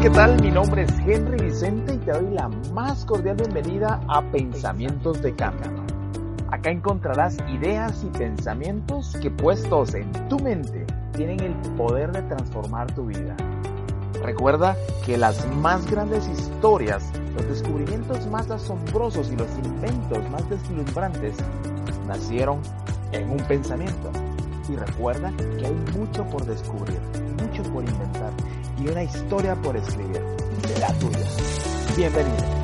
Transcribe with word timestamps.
¿Qué 0.00 0.08
tal? 0.08 0.40
Mi 0.40 0.50
nombre 0.50 0.84
es 0.84 0.90
Henry 1.06 1.44
Vicente 1.44 1.92
y 1.92 1.98
te 1.98 2.12
doy 2.12 2.32
la 2.32 2.48
más 2.72 3.04
cordial 3.04 3.36
bienvenida 3.36 4.00
a 4.08 4.22
Pensamientos 4.22 5.20
de 5.20 5.34
Cambio. 5.34 5.70
Acá 6.50 6.70
encontrarás 6.70 7.36
ideas 7.50 8.02
y 8.02 8.06
pensamientos 8.06 9.14
que 9.20 9.30
puestos 9.30 9.92
en 9.92 10.10
tu 10.30 10.38
mente 10.38 10.86
tienen 11.14 11.40
el 11.40 11.52
poder 11.76 12.12
de 12.12 12.22
transformar 12.22 12.90
tu 12.94 13.06
vida. 13.06 13.36
Recuerda 14.22 14.74
que 15.04 15.18
las 15.18 15.46
más 15.56 15.84
grandes 15.90 16.26
historias, 16.28 17.12
los 17.34 17.46
descubrimientos 17.46 18.26
más 18.28 18.50
asombrosos 18.50 19.30
y 19.30 19.36
los 19.36 19.50
inventos 19.58 20.30
más 20.30 20.48
deslumbrantes 20.48 21.34
nacieron 22.06 22.60
en 23.12 23.28
un 23.28 23.40
pensamiento. 23.40 24.10
Y 24.66 24.76
recuerda 24.76 25.30
que 25.36 25.66
hay 25.66 25.76
mucho 25.94 26.24
por 26.26 26.46
descubrir, 26.46 27.00
mucho 27.38 27.62
por 27.70 27.84
inventar 27.84 28.32
y 28.82 28.88
una 28.88 29.02
historia 29.02 29.54
por 29.56 29.76
escribir. 29.76 30.22
Será 30.66 30.92
tuya. 30.94 31.18
Bienvenido. 31.96 32.60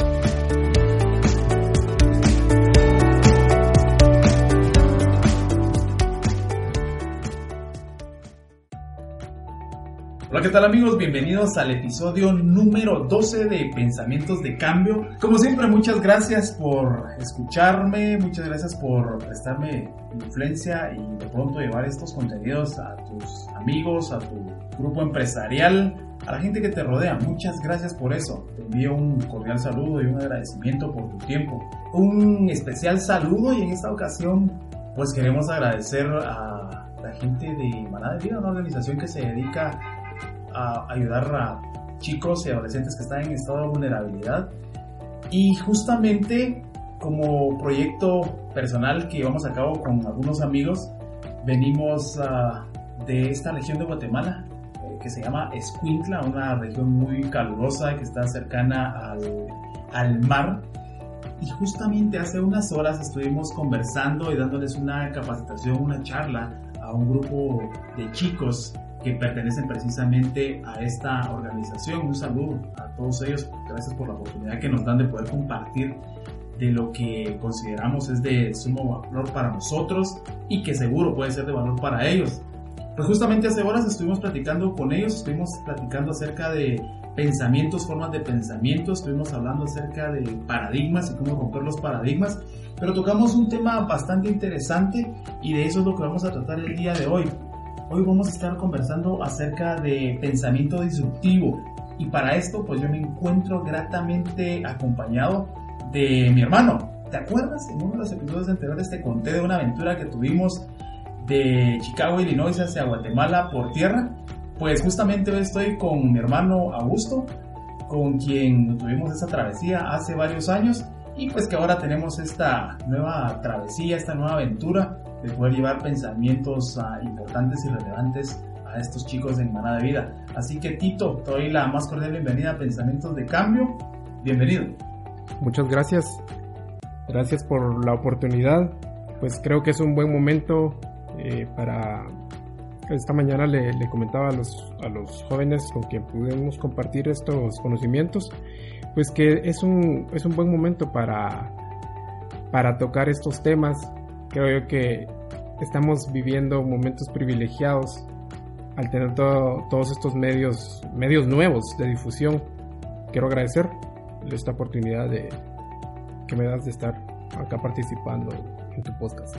Hola, 10.29 10.43
¿qué 10.43 10.49
tal 10.51 10.65
amigos? 10.65 10.99
Bienvenidos 10.99 11.57
al 11.57 11.71
episodio 11.71 12.33
número 12.33 13.05
12 13.05 13.47
de 13.47 13.71
Pensamientos 13.75 14.43
de 14.43 14.59
Cambio. 14.59 15.07
Como 15.21 15.39
siempre, 15.39 15.67
muchas 15.67 16.01
gracias 16.01 16.53
por 16.53 17.07
escucharme, 17.19 18.19
muchas 18.19 18.47
gracias 18.47 18.75
por 18.77 19.19
prestarme 19.19 19.89
influencia 20.13 20.93
y 20.93 21.17
de 21.17 21.27
pronto 21.29 21.61
llevar 21.61 21.87
estos 21.87 22.13
contenidos 22.13 22.79
a 22.79 22.97
tus 22.97 23.49
amigos, 23.57 24.13
a 24.13 24.19
tu 24.19 24.45
grupo 24.79 25.01
empresarial, 25.01 25.95
a 26.27 26.33
la 26.33 26.41
gente 26.41 26.61
que 26.61 26.69
te 26.69 26.83
rodea. 26.83 27.19
Muchas 27.27 27.61
gracias 27.61 27.95
por 27.95 28.13
eso. 28.13 28.47
Te 28.57 28.63
envío 28.63 28.95
un 28.95 29.21
cordial 29.23 29.59
saludo 29.59 30.03
y 30.03 30.07
un 30.07 30.21
agradecimiento 30.21 30.93
por 30.93 31.09
tu 31.11 31.19
tiempo. 31.27 31.63
Un 31.93 32.49
especial 32.51 33.01
saludo 33.01 33.53
y 33.53 33.63
en 33.63 33.71
esta 33.71 33.93
ocasión 33.93 34.51
pues 34.95 35.13
queremos 35.13 35.49
agradecer 35.51 36.07
a 36.07 36.89
la 37.03 37.13
gente 37.21 37.47
de 37.47 37.89
Manada 37.91 38.17
de 38.17 38.25
Vida, 38.25 38.39
una 38.39 38.49
organización 38.49 38.99
que 38.99 39.07
se 39.07 39.21
dedica 39.21 39.79
a 40.55 40.87
ayudar 40.89 41.35
a 41.35 41.61
chicos 41.99 42.47
y 42.47 42.51
adolescentes 42.51 42.97
que 42.97 43.03
están 43.03 43.25
en 43.25 43.33
estado 43.33 43.63
de 43.63 43.69
vulnerabilidad. 43.69 44.49
Y 45.31 45.55
justamente 45.57 46.63
como 46.99 47.59
proyecto 47.59 48.23
personal 48.55 49.09
que 49.09 49.19
llevamos 49.19 49.45
a 49.45 49.53
cabo 49.53 49.81
con 49.83 50.05
algunos 50.07 50.41
amigos, 50.41 50.91
venimos 51.45 52.17
uh, 52.17 53.05
de 53.05 53.31
esta 53.31 53.53
región 53.53 53.79
de 53.79 53.85
Guatemala 53.85 54.45
que 55.07 55.11
se 55.11 55.23
llama 55.23 55.51
Escuintla, 55.55 56.21
una 56.23 56.57
región 56.57 56.93
muy 56.93 57.23
calurosa 57.31 57.95
que 57.95 58.03
está 58.03 58.27
cercana 58.27 59.13
al, 59.13 59.47
al 59.93 60.19
mar. 60.23 60.61
Y 61.41 61.49
justamente 61.49 62.19
hace 62.19 62.41
unas 62.41 62.73
horas 62.73 63.01
estuvimos 63.01 63.53
conversando 63.53 64.33
y 64.33 64.37
dándoles 64.37 64.75
una 64.75 65.13
capacitación, 65.13 65.81
una 65.81 66.03
charla 66.03 66.61
a 66.83 66.93
un 66.93 67.09
grupo 67.09 67.71
de 67.97 68.11
chicos 68.11 68.75
que 69.05 69.13
pertenecen 69.13 69.69
precisamente 69.69 70.61
a 70.67 70.83
esta 70.83 71.31
organización. 71.31 72.09
Un 72.09 72.15
saludo 72.17 72.59
a 72.77 72.89
todos 72.97 73.23
ellos, 73.23 73.49
gracias 73.69 73.95
por 73.95 74.09
la 74.09 74.15
oportunidad 74.15 74.59
que 74.59 74.69
nos 74.69 74.85
dan 74.85 74.99
de 74.99 75.05
poder 75.05 75.31
compartir 75.31 75.95
de 76.59 76.73
lo 76.73 76.91
que 76.91 77.39
consideramos 77.41 78.09
es 78.09 78.23
de 78.23 78.53
sumo 78.55 79.03
valor 79.03 79.31
para 79.33 79.51
nosotros 79.51 80.21
y 80.49 80.65
que 80.65 80.75
seguro 80.75 81.15
puede 81.15 81.31
ser 81.31 81.47
de 81.47 81.53
valor 81.53 81.81
para 81.81 82.09
ellos. 82.09 82.43
Pues 82.97 83.09
justamente 83.09 83.49
hace 83.49 83.63
horas 83.63 83.85
estuvimos 83.85 84.21
platicando 84.21 84.73
con 84.73 84.91
ellos, 84.91 85.17
estuvimos 85.17 85.51
platicando 85.67 86.13
acerca 86.13 86.51
de 86.53 86.81
pensamientos, 87.15 87.87
formas 87.87 88.11
de 88.11 88.21
pensamiento, 88.21 88.93
estuvimos 88.93 89.35
hablando 89.35 89.65
acerca 89.65 90.11
de 90.13 90.23
paradigmas 90.47 91.11
y 91.11 91.15
cómo 91.17 91.39
romper 91.39 91.63
los 91.63 91.79
paradigmas, 91.79 92.39
pero 92.81 92.95
tocamos 92.95 93.35
un 93.35 93.51
tema 93.51 93.81
bastante 93.81 94.31
interesante 94.31 95.15
y 95.43 95.53
de 95.53 95.67
eso 95.67 95.81
es 95.81 95.85
lo 95.85 95.95
que 95.95 96.05
vamos 96.05 96.25
a 96.25 96.33
tratar 96.33 96.59
el 96.59 96.75
día 96.75 96.95
de 96.95 97.07
hoy. 97.07 97.25
Hoy 97.91 98.03
vamos 98.03 98.29
a 98.29 98.31
estar 98.31 98.57
conversando 98.57 99.23
acerca 99.23 99.79
de 99.79 100.17
pensamiento 100.19 100.81
disruptivo 100.81 101.63
y 101.99 102.07
para 102.07 102.35
esto 102.35 102.65
pues 102.65 102.81
yo 102.81 102.89
me 102.89 103.01
encuentro 103.01 103.63
gratamente 103.63 104.63
acompañado 104.65 105.51
de 105.93 106.31
mi 106.35 106.41
hermano. 106.41 106.91
¿Te 107.11 107.19
acuerdas? 107.19 107.69
En 107.69 107.77
uno 107.77 107.93
de 107.93 107.99
los 107.99 108.13
episodios 108.13 108.49
anteriores 108.49 108.89
te 108.89 109.03
conté 109.03 109.35
de 109.35 109.43
una 109.43 109.57
aventura 109.57 109.99
que 109.99 110.07
tuvimos 110.07 110.67
de 111.27 111.79
Chicago, 111.83 112.21
Illinois 112.21 112.59
hacia 112.59 112.85
Guatemala 112.85 113.51
por 113.51 113.73
tierra. 113.73 114.11
Pues 114.59 114.83
justamente 114.83 115.31
hoy 115.31 115.41
estoy 115.41 115.77
con 115.77 116.13
mi 116.13 116.19
hermano 116.19 116.73
Augusto, 116.73 117.27
con 117.89 118.19
quien 118.19 118.79
tuvimos 118.79 119.15
esa 119.15 119.27
travesía 119.27 119.81
hace 119.91 120.15
varios 120.15 120.49
años 120.49 120.85
y 121.17 121.31
pues 121.31 121.49
que 121.49 121.57
ahora 121.57 121.79
tenemos 121.79 122.19
esta 122.19 122.77
nueva 122.87 123.41
travesía, 123.43 123.97
esta 123.97 124.15
nueva 124.15 124.35
aventura 124.35 124.99
de 125.23 125.31
poder 125.31 125.55
llevar 125.55 125.83
pensamientos 125.83 126.77
uh, 126.77 127.05
importantes 127.05 127.65
y 127.65 127.69
relevantes 127.69 128.45
a 128.67 128.79
estos 128.79 129.07
chicos 129.07 129.39
en 129.39 129.53
Maná 129.53 129.79
de 129.79 129.83
Vida. 129.85 130.15
Así 130.35 130.61
que 130.61 130.73
Tito, 130.73 131.23
te 131.25 131.31
doy 131.31 131.51
la 131.51 131.67
más 131.69 131.89
cordial 131.89 132.13
bienvenida 132.13 132.53
a 132.53 132.59
Pensamientos 132.59 133.15
de 133.15 133.25
Cambio. 133.25 133.79
Bienvenido. 134.23 134.67
Muchas 135.41 135.69
gracias. 135.69 136.05
Gracias 137.09 137.45
por 137.45 137.85
la 137.85 137.95
oportunidad. 137.95 138.71
Pues 139.21 139.41
creo 139.43 139.63
que 139.63 139.71
es 139.71 139.81
un 139.81 139.95
buen 139.95 140.13
momento 140.13 140.79
eh, 141.19 141.47
para... 141.57 142.07
Esta 142.89 143.13
mañana 143.13 143.49
le, 143.49 143.73
comentaba 143.91 144.29
a 144.29 144.33
los, 144.33 144.73
a 144.81 144.89
los 144.89 145.25
jóvenes 145.25 145.61
con 145.73 145.83
quien 145.85 146.05
pudimos 146.05 146.57
compartir 146.57 147.09
estos 147.09 147.59
conocimientos, 147.59 148.31
pues 148.95 149.11
que 149.11 149.41
es 149.43 149.65
un, 149.65 150.07
es 150.13 150.25
un 150.25 150.37
buen 150.37 150.53
momento 150.53 150.93
para, 150.93 151.53
para 152.53 152.79
tocar 152.79 153.09
estos 153.09 153.43
temas. 153.43 153.77
Creo 154.29 154.61
yo 154.61 154.69
que 154.69 155.05
estamos 155.61 156.13
viviendo 156.13 156.63
momentos 156.63 157.09
privilegiados 157.09 158.07
al 158.77 158.89
tener 158.91 159.15
todo, 159.17 159.67
todos 159.69 159.91
estos 159.91 160.15
medios, 160.15 160.81
medios 160.95 161.27
nuevos 161.27 161.65
de 161.79 161.89
difusión. 161.89 162.41
Quiero 163.11 163.27
agradecer 163.27 163.69
esta 164.31 164.53
oportunidad 164.53 165.09
de, 165.09 165.29
que 166.27 166.37
me 166.37 166.45
das 166.45 166.65
de 166.65 166.71
estar 166.71 166.95
acá 167.37 167.59
participando 167.59 168.33
en 168.75 168.83
tu 168.83 168.93
podcast. 168.99 169.37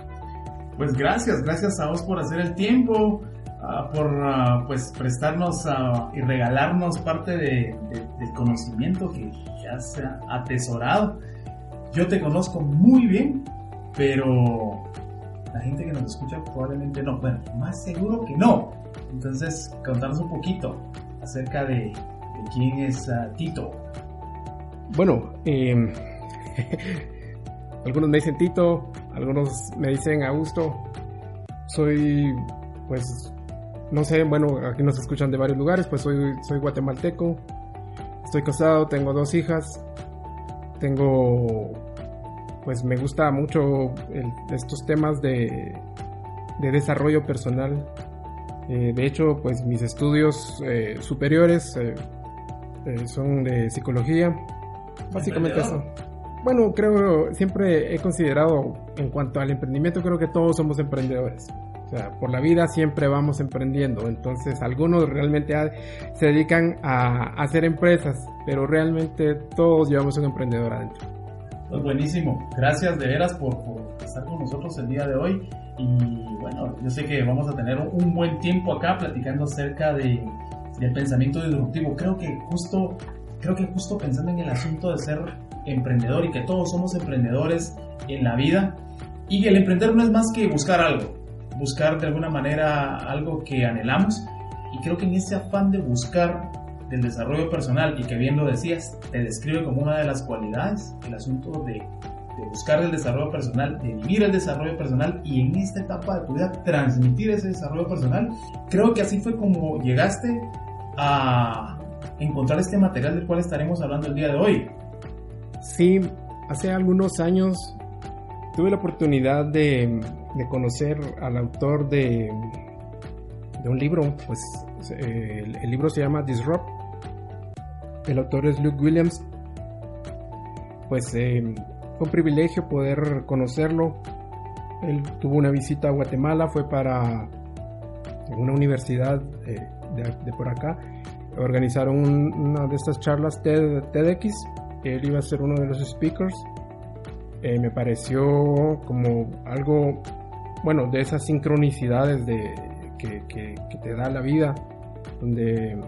Pues 0.77 0.93
gracias, 0.93 1.41
gracias 1.41 1.79
a 1.79 1.87
vos 1.87 2.03
por 2.03 2.19
hacer 2.19 2.39
el 2.39 2.55
tiempo, 2.55 3.21
uh, 3.23 3.93
por 3.93 4.05
uh, 4.05 4.67
pues 4.67 4.93
prestarnos 4.97 5.65
y 6.13 6.21
regalarnos 6.21 6.99
parte 6.99 7.31
de, 7.31 7.75
de, 7.89 8.07
del 8.19 8.33
conocimiento 8.35 9.11
que, 9.11 9.31
que 9.31 9.67
has 9.69 9.99
atesorado. 10.29 11.19
Yo 11.93 12.07
te 12.07 12.19
conozco 12.19 12.59
muy 12.59 13.07
bien, 13.07 13.43
pero 13.95 14.83
la 15.53 15.61
gente 15.61 15.85
que 15.85 15.93
nos 15.93 16.03
escucha 16.03 16.43
probablemente 16.43 17.01
no. 17.01 17.17
Bueno, 17.19 17.39
más 17.57 17.83
seguro 17.83 18.23
que 18.25 18.37
no. 18.37 18.71
Entonces, 19.11 19.75
contanos 19.83 20.19
un 20.19 20.29
poquito 20.29 20.77
acerca 21.21 21.65
de, 21.65 21.75
de 21.85 21.93
quién 22.53 22.79
es 22.79 23.09
Tito. 23.35 23.71
Bueno, 24.95 25.33
eh, 25.45 25.93
algunos 27.85 28.09
me 28.09 28.17
dicen 28.17 28.37
Tito, 28.37 28.91
algunos 29.17 29.49
me 29.77 29.89
dicen 29.89 30.23
Augusto. 30.23 30.75
Soy, 31.67 32.33
pues, 32.87 33.33
no 33.91 34.03
sé, 34.03 34.23
bueno, 34.23 34.59
aquí 34.65 34.83
nos 34.83 34.97
escuchan 34.99 35.31
de 35.31 35.37
varios 35.37 35.57
lugares, 35.57 35.87
pues 35.87 36.01
soy, 36.03 36.35
soy 36.47 36.59
guatemalteco. 36.59 37.35
Estoy 38.23 38.43
casado, 38.43 38.87
tengo 38.87 39.13
dos 39.13 39.33
hijas. 39.33 39.83
Tengo, 40.79 41.71
pues 42.63 42.83
me 42.83 42.95
gusta 42.95 43.31
mucho 43.31 43.93
el, 44.13 44.31
estos 44.51 44.85
temas 44.85 45.19
de, 45.21 45.75
de 46.59 46.71
desarrollo 46.71 47.25
personal. 47.25 47.85
Eh, 48.69 48.91
de 48.93 49.05
hecho, 49.05 49.39
pues 49.41 49.65
mis 49.65 49.81
estudios 49.81 50.61
eh, 50.63 50.97
superiores 50.99 51.75
eh, 51.77 51.95
son 53.07 53.43
de 53.43 53.69
psicología. 53.69 54.35
Básicamente 55.11 55.59
eso. 55.59 55.83
Bueno, 56.43 56.71
creo, 56.73 57.33
siempre 57.33 57.93
he 57.93 57.99
considerado, 57.99 58.73
en 58.97 59.09
cuanto 59.09 59.39
al 59.39 59.51
emprendimiento, 59.51 60.01
creo 60.01 60.17
que 60.17 60.27
todos 60.27 60.55
somos 60.55 60.79
emprendedores. 60.79 61.47
O 61.87 61.89
sea, 61.89 62.11
por 62.19 62.29
la 62.29 62.41
vida 62.41 62.67
siempre 62.67 63.07
vamos 63.07 63.39
emprendiendo. 63.39 64.07
Entonces, 64.07 64.61
algunos 64.61 65.07
realmente 65.09 65.53
se 66.15 66.27
dedican 66.27 66.75
a, 66.83 67.33
hacer 67.41 67.63
empresas, 67.63 68.17
pero 68.45 68.67
realmente 68.67 69.35
todos 69.55 69.89
llevamos 69.89 70.17
un 70.17 70.25
emprendedor 70.25 70.73
adentro. 70.73 71.07
Pues 71.69 71.83
buenísimo. 71.83 72.49
Gracias 72.57 72.99
de 72.99 73.07
veras 73.07 73.33
por, 73.35 73.55
estar 74.03 74.25
con 74.25 74.39
nosotros 74.39 74.77
el 74.79 74.87
día 74.87 75.07
de 75.07 75.15
hoy. 75.15 75.49
Y 75.77 76.35
bueno, 76.41 76.75
yo 76.81 76.89
sé 76.89 77.05
que 77.05 77.23
vamos 77.23 77.47
a 77.47 77.55
tener 77.55 77.77
un 77.77 78.13
buen 78.13 78.37
tiempo 78.39 78.73
acá 78.73 78.97
platicando 78.97 79.45
acerca 79.45 79.93
de, 79.93 80.21
del 80.79 80.91
pensamiento 80.91 81.41
disruptivo. 81.41 81.95
Creo 81.95 82.17
que 82.17 82.37
justo, 82.49 82.97
creo 83.39 83.55
que 83.55 83.65
justo 83.67 83.97
pensando 83.97 84.31
en 84.31 84.39
el 84.39 84.49
asunto 84.49 84.91
de 84.91 84.97
ser 84.97 85.19
emprendedor 85.67 86.25
y 86.25 86.31
que 86.31 86.41
todos 86.41 86.71
somos 86.71 86.95
emprendedores 86.95 87.75
en 88.07 88.23
la 88.23 88.35
vida. 88.35 88.75
Y 89.29 89.45
el 89.45 89.57
emprender 89.57 89.95
no 89.95 90.03
es 90.03 90.09
más 90.09 90.25
que 90.33 90.47
buscar 90.47 90.81
algo 90.81 91.17
buscar 91.57 91.99
de 91.99 92.07
alguna 92.07 92.29
manera 92.29 92.97
algo 92.97 93.43
que 93.43 93.65
anhelamos 93.65 94.25
y 94.73 94.79
creo 94.79 94.97
que 94.97 95.05
en 95.05 95.15
ese 95.15 95.35
afán 95.35 95.71
de 95.71 95.79
buscar 95.79 96.51
del 96.89 97.01
desarrollo 97.01 97.49
personal 97.49 97.99
y 97.99 98.03
que 98.03 98.15
bien 98.15 98.37
lo 98.37 98.45
decías, 98.45 98.97
te 99.11 99.19
describe 99.19 99.63
como 99.65 99.81
una 99.81 99.97
de 99.97 100.05
las 100.05 100.23
cualidades 100.23 100.95
el 101.05 101.15
asunto 101.15 101.63
de, 101.65 101.73
de 101.73 102.49
buscar 102.49 102.81
el 102.81 102.91
desarrollo 102.91 103.29
personal, 103.31 103.77
de 103.79 103.93
vivir 103.95 104.23
el 104.23 104.31
desarrollo 104.31 104.77
personal 104.77 105.19
y 105.23 105.41
en 105.41 105.55
esta 105.57 105.81
etapa 105.81 106.19
de 106.19 106.27
tu 106.27 106.33
vida 106.33 106.51
transmitir 106.63 107.31
ese 107.31 107.49
desarrollo 107.49 107.87
personal. 107.87 108.29
Creo 108.69 108.93
que 108.93 109.01
así 109.01 109.19
fue 109.19 109.35
como 109.35 109.81
llegaste 109.81 110.41
a 110.97 111.77
encontrar 112.19 112.59
este 112.59 112.77
material 112.77 113.15
del 113.15 113.27
cual 113.27 113.39
estaremos 113.39 113.81
hablando 113.81 114.07
el 114.07 114.15
día 114.15 114.29
de 114.29 114.35
hoy. 114.35 114.69
Sí, 115.61 115.99
hace 116.49 116.71
algunos 116.71 117.19
años 117.19 117.57
tuve 118.55 118.69
la 118.69 118.77
oportunidad 118.77 119.45
de 119.45 120.01
conocer 120.49 120.99
al 121.21 121.37
autor 121.37 121.89
de, 121.89 122.29
de 123.63 123.69
un 123.69 123.77
libro, 123.77 124.15
pues 124.25 124.39
el, 124.91 125.51
libro 125.69 125.89
se 125.89 126.01
llama 126.01 126.21
Disrupt. 126.21 126.67
El 128.07 128.19
autor 128.19 128.45
es 128.47 128.59
Luke 128.61 128.77
Williams. 128.81 129.23
Pues 130.89 131.13
eh, 131.15 131.43
fue 131.97 132.05
un 132.05 132.11
privilegio 132.11 132.67
poder 132.67 133.23
conocerlo. 133.25 133.95
Él 134.83 135.01
tuvo 135.19 135.35
una 135.37 135.49
visita 135.49 135.89
a 135.89 135.91
Guatemala, 135.91 136.47
fue 136.47 136.69
para 136.69 137.27
una 138.37 138.53
universidad 138.53 139.21
eh, 139.45 139.67
de, 139.95 140.33
por 140.33 140.47
acá. 140.47 140.77
Organizaron 141.37 142.33
una 142.33 142.67
de 142.67 142.75
estas 142.75 142.99
charlas 142.99 143.41
TED, 143.41 143.83
TEDx. 143.91 144.33
Él 144.95 145.05
iba 145.05 145.19
a 145.19 145.21
ser 145.21 145.41
uno 145.41 145.55
de 145.59 145.67
los 145.67 145.79
speakers. 145.89 146.35
Eh, 147.41 147.59
me 147.59 147.69
pareció 147.69 148.81
como 148.85 149.29
algo 149.45 150.01
bueno, 150.63 150.89
de 150.91 151.01
esas 151.01 151.25
sincronicidades 151.25 152.25
de, 152.25 152.53
que, 152.97 153.55
te 153.83 153.95
da 153.95 154.09
la 154.09 154.21
vida, 154.21 154.55
donde 155.21 155.79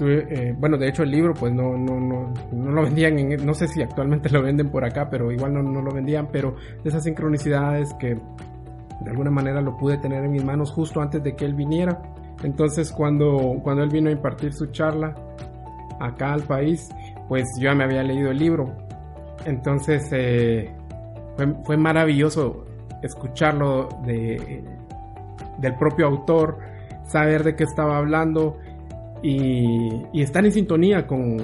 eh, 0.00 0.54
bueno, 0.56 0.78
de 0.78 0.88
hecho 0.88 1.02
el 1.02 1.10
libro 1.10 1.34
pues 1.34 1.52
no, 1.52 1.76
no, 1.76 1.98
no, 1.98 2.32
no 2.52 2.70
lo 2.70 2.82
vendían, 2.84 3.18
en, 3.18 3.44
no 3.44 3.54
sé 3.54 3.66
si 3.66 3.82
actualmente 3.82 4.30
lo 4.30 4.42
venden 4.42 4.70
por 4.70 4.84
acá, 4.84 5.08
pero 5.10 5.32
igual 5.32 5.54
no, 5.54 5.62
no 5.62 5.82
lo 5.82 5.92
vendían, 5.92 6.28
pero 6.30 6.54
esas 6.84 7.04
sincronicidades 7.04 7.92
que 7.94 8.14
de 8.14 9.10
alguna 9.10 9.30
manera 9.30 9.60
lo 9.60 9.76
pude 9.76 9.98
tener 9.98 10.24
en 10.24 10.32
mis 10.32 10.44
manos 10.44 10.70
justo 10.70 11.00
antes 11.00 11.22
de 11.22 11.34
que 11.34 11.44
él 11.44 11.54
viniera. 11.54 12.00
Entonces 12.42 12.92
cuando, 12.92 13.58
cuando 13.62 13.82
él 13.82 13.90
vino 13.90 14.08
a 14.08 14.12
impartir 14.12 14.52
su 14.52 14.66
charla 14.66 15.14
acá 15.98 16.32
al 16.32 16.42
país, 16.42 16.88
pues 17.28 17.44
yo 17.58 17.64
ya 17.64 17.74
me 17.74 17.84
había 17.84 18.02
leído 18.02 18.30
el 18.30 18.38
libro. 18.38 18.74
Entonces 19.44 20.08
eh, 20.12 20.72
fue, 21.36 21.54
fue 21.64 21.76
maravilloso 21.76 22.64
escucharlo 23.02 23.88
de, 24.04 24.64
del 25.58 25.74
propio 25.76 26.06
autor, 26.06 26.58
saber 27.04 27.44
de 27.44 27.54
qué 27.54 27.64
estaba 27.64 27.98
hablando 27.98 28.58
y, 29.22 30.20
estar 30.20 30.44
en 30.44 30.52
sintonía 30.52 31.06
con, 31.06 31.38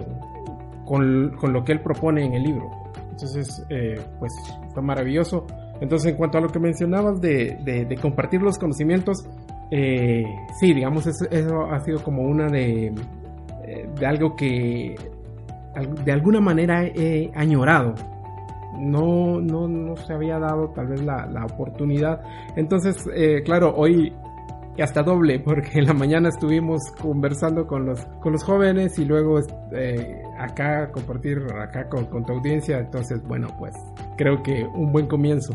con, 0.85 1.53
lo 1.53 1.65
que 1.65 1.73
él 1.73 1.81
propone 1.81 2.25
en 2.25 2.35
el 2.35 2.43
libro. 2.43 2.71
Entonces, 3.11 3.65
eh, 3.71 4.01
pues 4.19 4.33
fue 4.73 4.83
maravilloso. 4.83 5.47
Entonces, 5.81 6.13
en 6.13 6.17
cuanto 6.17 6.39
a 6.39 6.41
lo 6.41 6.49
que 6.49 6.59
mencionabas 6.59 7.21
de, 7.21 7.99
compartir 8.01 8.43
los 8.43 8.59
conocimientos, 8.59 9.25
eh, 9.71 10.25
sí, 10.59 10.73
digamos, 10.73 11.07
eso, 11.07 11.63
ha 11.71 11.81
sido 11.81 12.03
como 12.03 12.23
una 12.23 12.49
de, 12.49 12.93
de 13.99 14.07
algo 14.07 14.35
que 14.37 14.97
de 16.05 16.13
alguna 16.13 16.41
manera 16.41 16.85
he 16.85 17.31
añorado 17.35 17.95
no, 18.79 19.41
no, 19.41 19.69
no 19.69 19.97
se 19.97 20.13
había 20.13 20.39
dado 20.39 20.71
tal 20.71 20.89
vez 20.89 21.03
la, 21.03 21.27
la 21.27 21.45
oportunidad. 21.45 22.21
Entonces, 22.57 22.97
eh, 23.15 23.43
claro, 23.45 23.73
hoy 23.77 24.13
hasta 24.83 25.03
doble, 25.03 25.39
porque 25.39 25.79
en 25.79 25.87
la 25.87 25.95
mañana 25.95 26.29
estuvimos 26.29 26.81
conversando 27.01 27.67
con 27.67 27.87
los, 27.87 28.05
con 28.21 28.33
los 28.33 28.43
jóvenes 28.43 28.99
y 28.99 29.05
luego 29.05 29.39
eh, 29.73 30.23
acá 30.39 30.91
compartir 30.91 31.39
acá 31.61 31.89
con, 31.89 32.07
con, 32.07 32.25
tu 32.25 32.33
audiencia. 32.33 32.79
Entonces, 32.79 33.23
bueno, 33.27 33.49
pues 33.59 33.75
creo 34.17 34.43
que 34.43 34.65
un 34.75 34.91
buen 34.91 35.07
comienzo. 35.07 35.55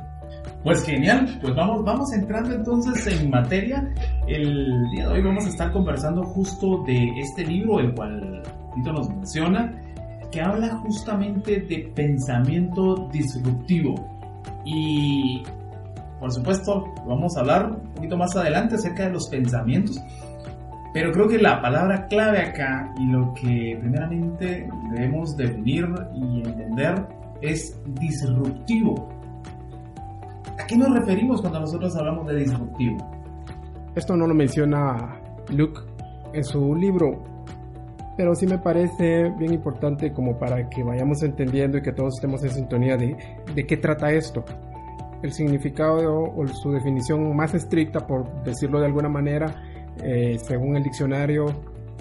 Pues 0.63 0.83
genial, 0.85 1.39
pues 1.41 1.55
vamos, 1.55 1.83
vamos 1.85 2.13
entrando 2.13 2.53
entonces 2.53 3.07
en 3.07 3.29
materia. 3.29 3.93
El 4.27 4.89
día 4.91 5.07
de 5.07 5.13
hoy 5.13 5.21
vamos 5.21 5.45
a 5.45 5.49
estar 5.49 5.71
conversando 5.71 6.23
justo 6.23 6.83
de 6.85 7.09
este 7.19 7.45
libro, 7.45 7.79
el 7.79 7.93
cual 7.93 8.41
Tito 8.75 8.91
nos 8.91 9.09
menciona 9.09 9.73
que 10.31 10.41
habla 10.41 10.75
justamente 10.77 11.61
de 11.61 11.91
pensamiento 11.95 13.09
disruptivo. 13.11 13.95
Y 14.65 15.43
por 16.19 16.31
supuesto, 16.33 16.93
vamos 17.07 17.37
a 17.37 17.39
hablar 17.39 17.71
un 17.71 17.93
poquito 17.93 18.17
más 18.17 18.35
adelante 18.35 18.75
acerca 18.75 19.05
de 19.05 19.13
los 19.13 19.29
pensamientos. 19.29 20.01
Pero 20.93 21.11
creo 21.11 21.27
que 21.27 21.37
la 21.37 21.61
palabra 21.61 22.07
clave 22.07 22.39
acá 22.39 22.93
y 22.97 23.05
lo 23.05 23.33
que 23.35 23.77
primeramente 23.79 24.67
debemos 24.91 25.37
definir 25.37 25.85
y 26.13 26.41
entender 26.41 27.07
es 27.41 27.79
disruptivo. 27.99 29.07
¿A 30.59 30.65
qué 30.67 30.75
nos 30.75 30.93
referimos 30.93 31.41
cuando 31.41 31.61
nosotros 31.61 31.95
hablamos 31.95 32.27
de 32.27 32.35
disruptivo? 32.37 32.97
Esto 33.95 34.17
no 34.17 34.27
lo 34.27 34.33
menciona 34.33 35.19
Luke 35.51 35.79
en 36.33 36.43
su 36.43 36.75
libro, 36.75 37.23
pero 38.19 38.35
sí 38.35 38.45
me 38.45 38.57
parece 38.57 39.29
bien 39.37 39.53
importante 39.53 40.11
como 40.11 40.37
para 40.37 40.69
que 40.69 40.83
vayamos 40.83 41.23
entendiendo 41.23 41.77
y 41.77 41.81
que 41.81 41.93
todos 41.93 42.15
estemos 42.15 42.43
en 42.43 42.51
sintonía 42.51 42.97
de, 42.97 43.15
de 43.55 43.65
qué 43.65 43.77
trata 43.77 44.11
esto. 44.11 44.43
El 45.23 45.31
significado 45.31 46.25
o 46.25 46.45
su 46.47 46.69
definición 46.73 47.33
más 47.33 47.53
estricta, 47.53 48.05
por 48.05 48.43
decirlo 48.43 48.81
de 48.81 48.87
alguna 48.87 49.07
manera, 49.07 49.55
eh, 50.03 50.37
según 50.37 50.75
el 50.75 50.83
diccionario, 50.83 51.45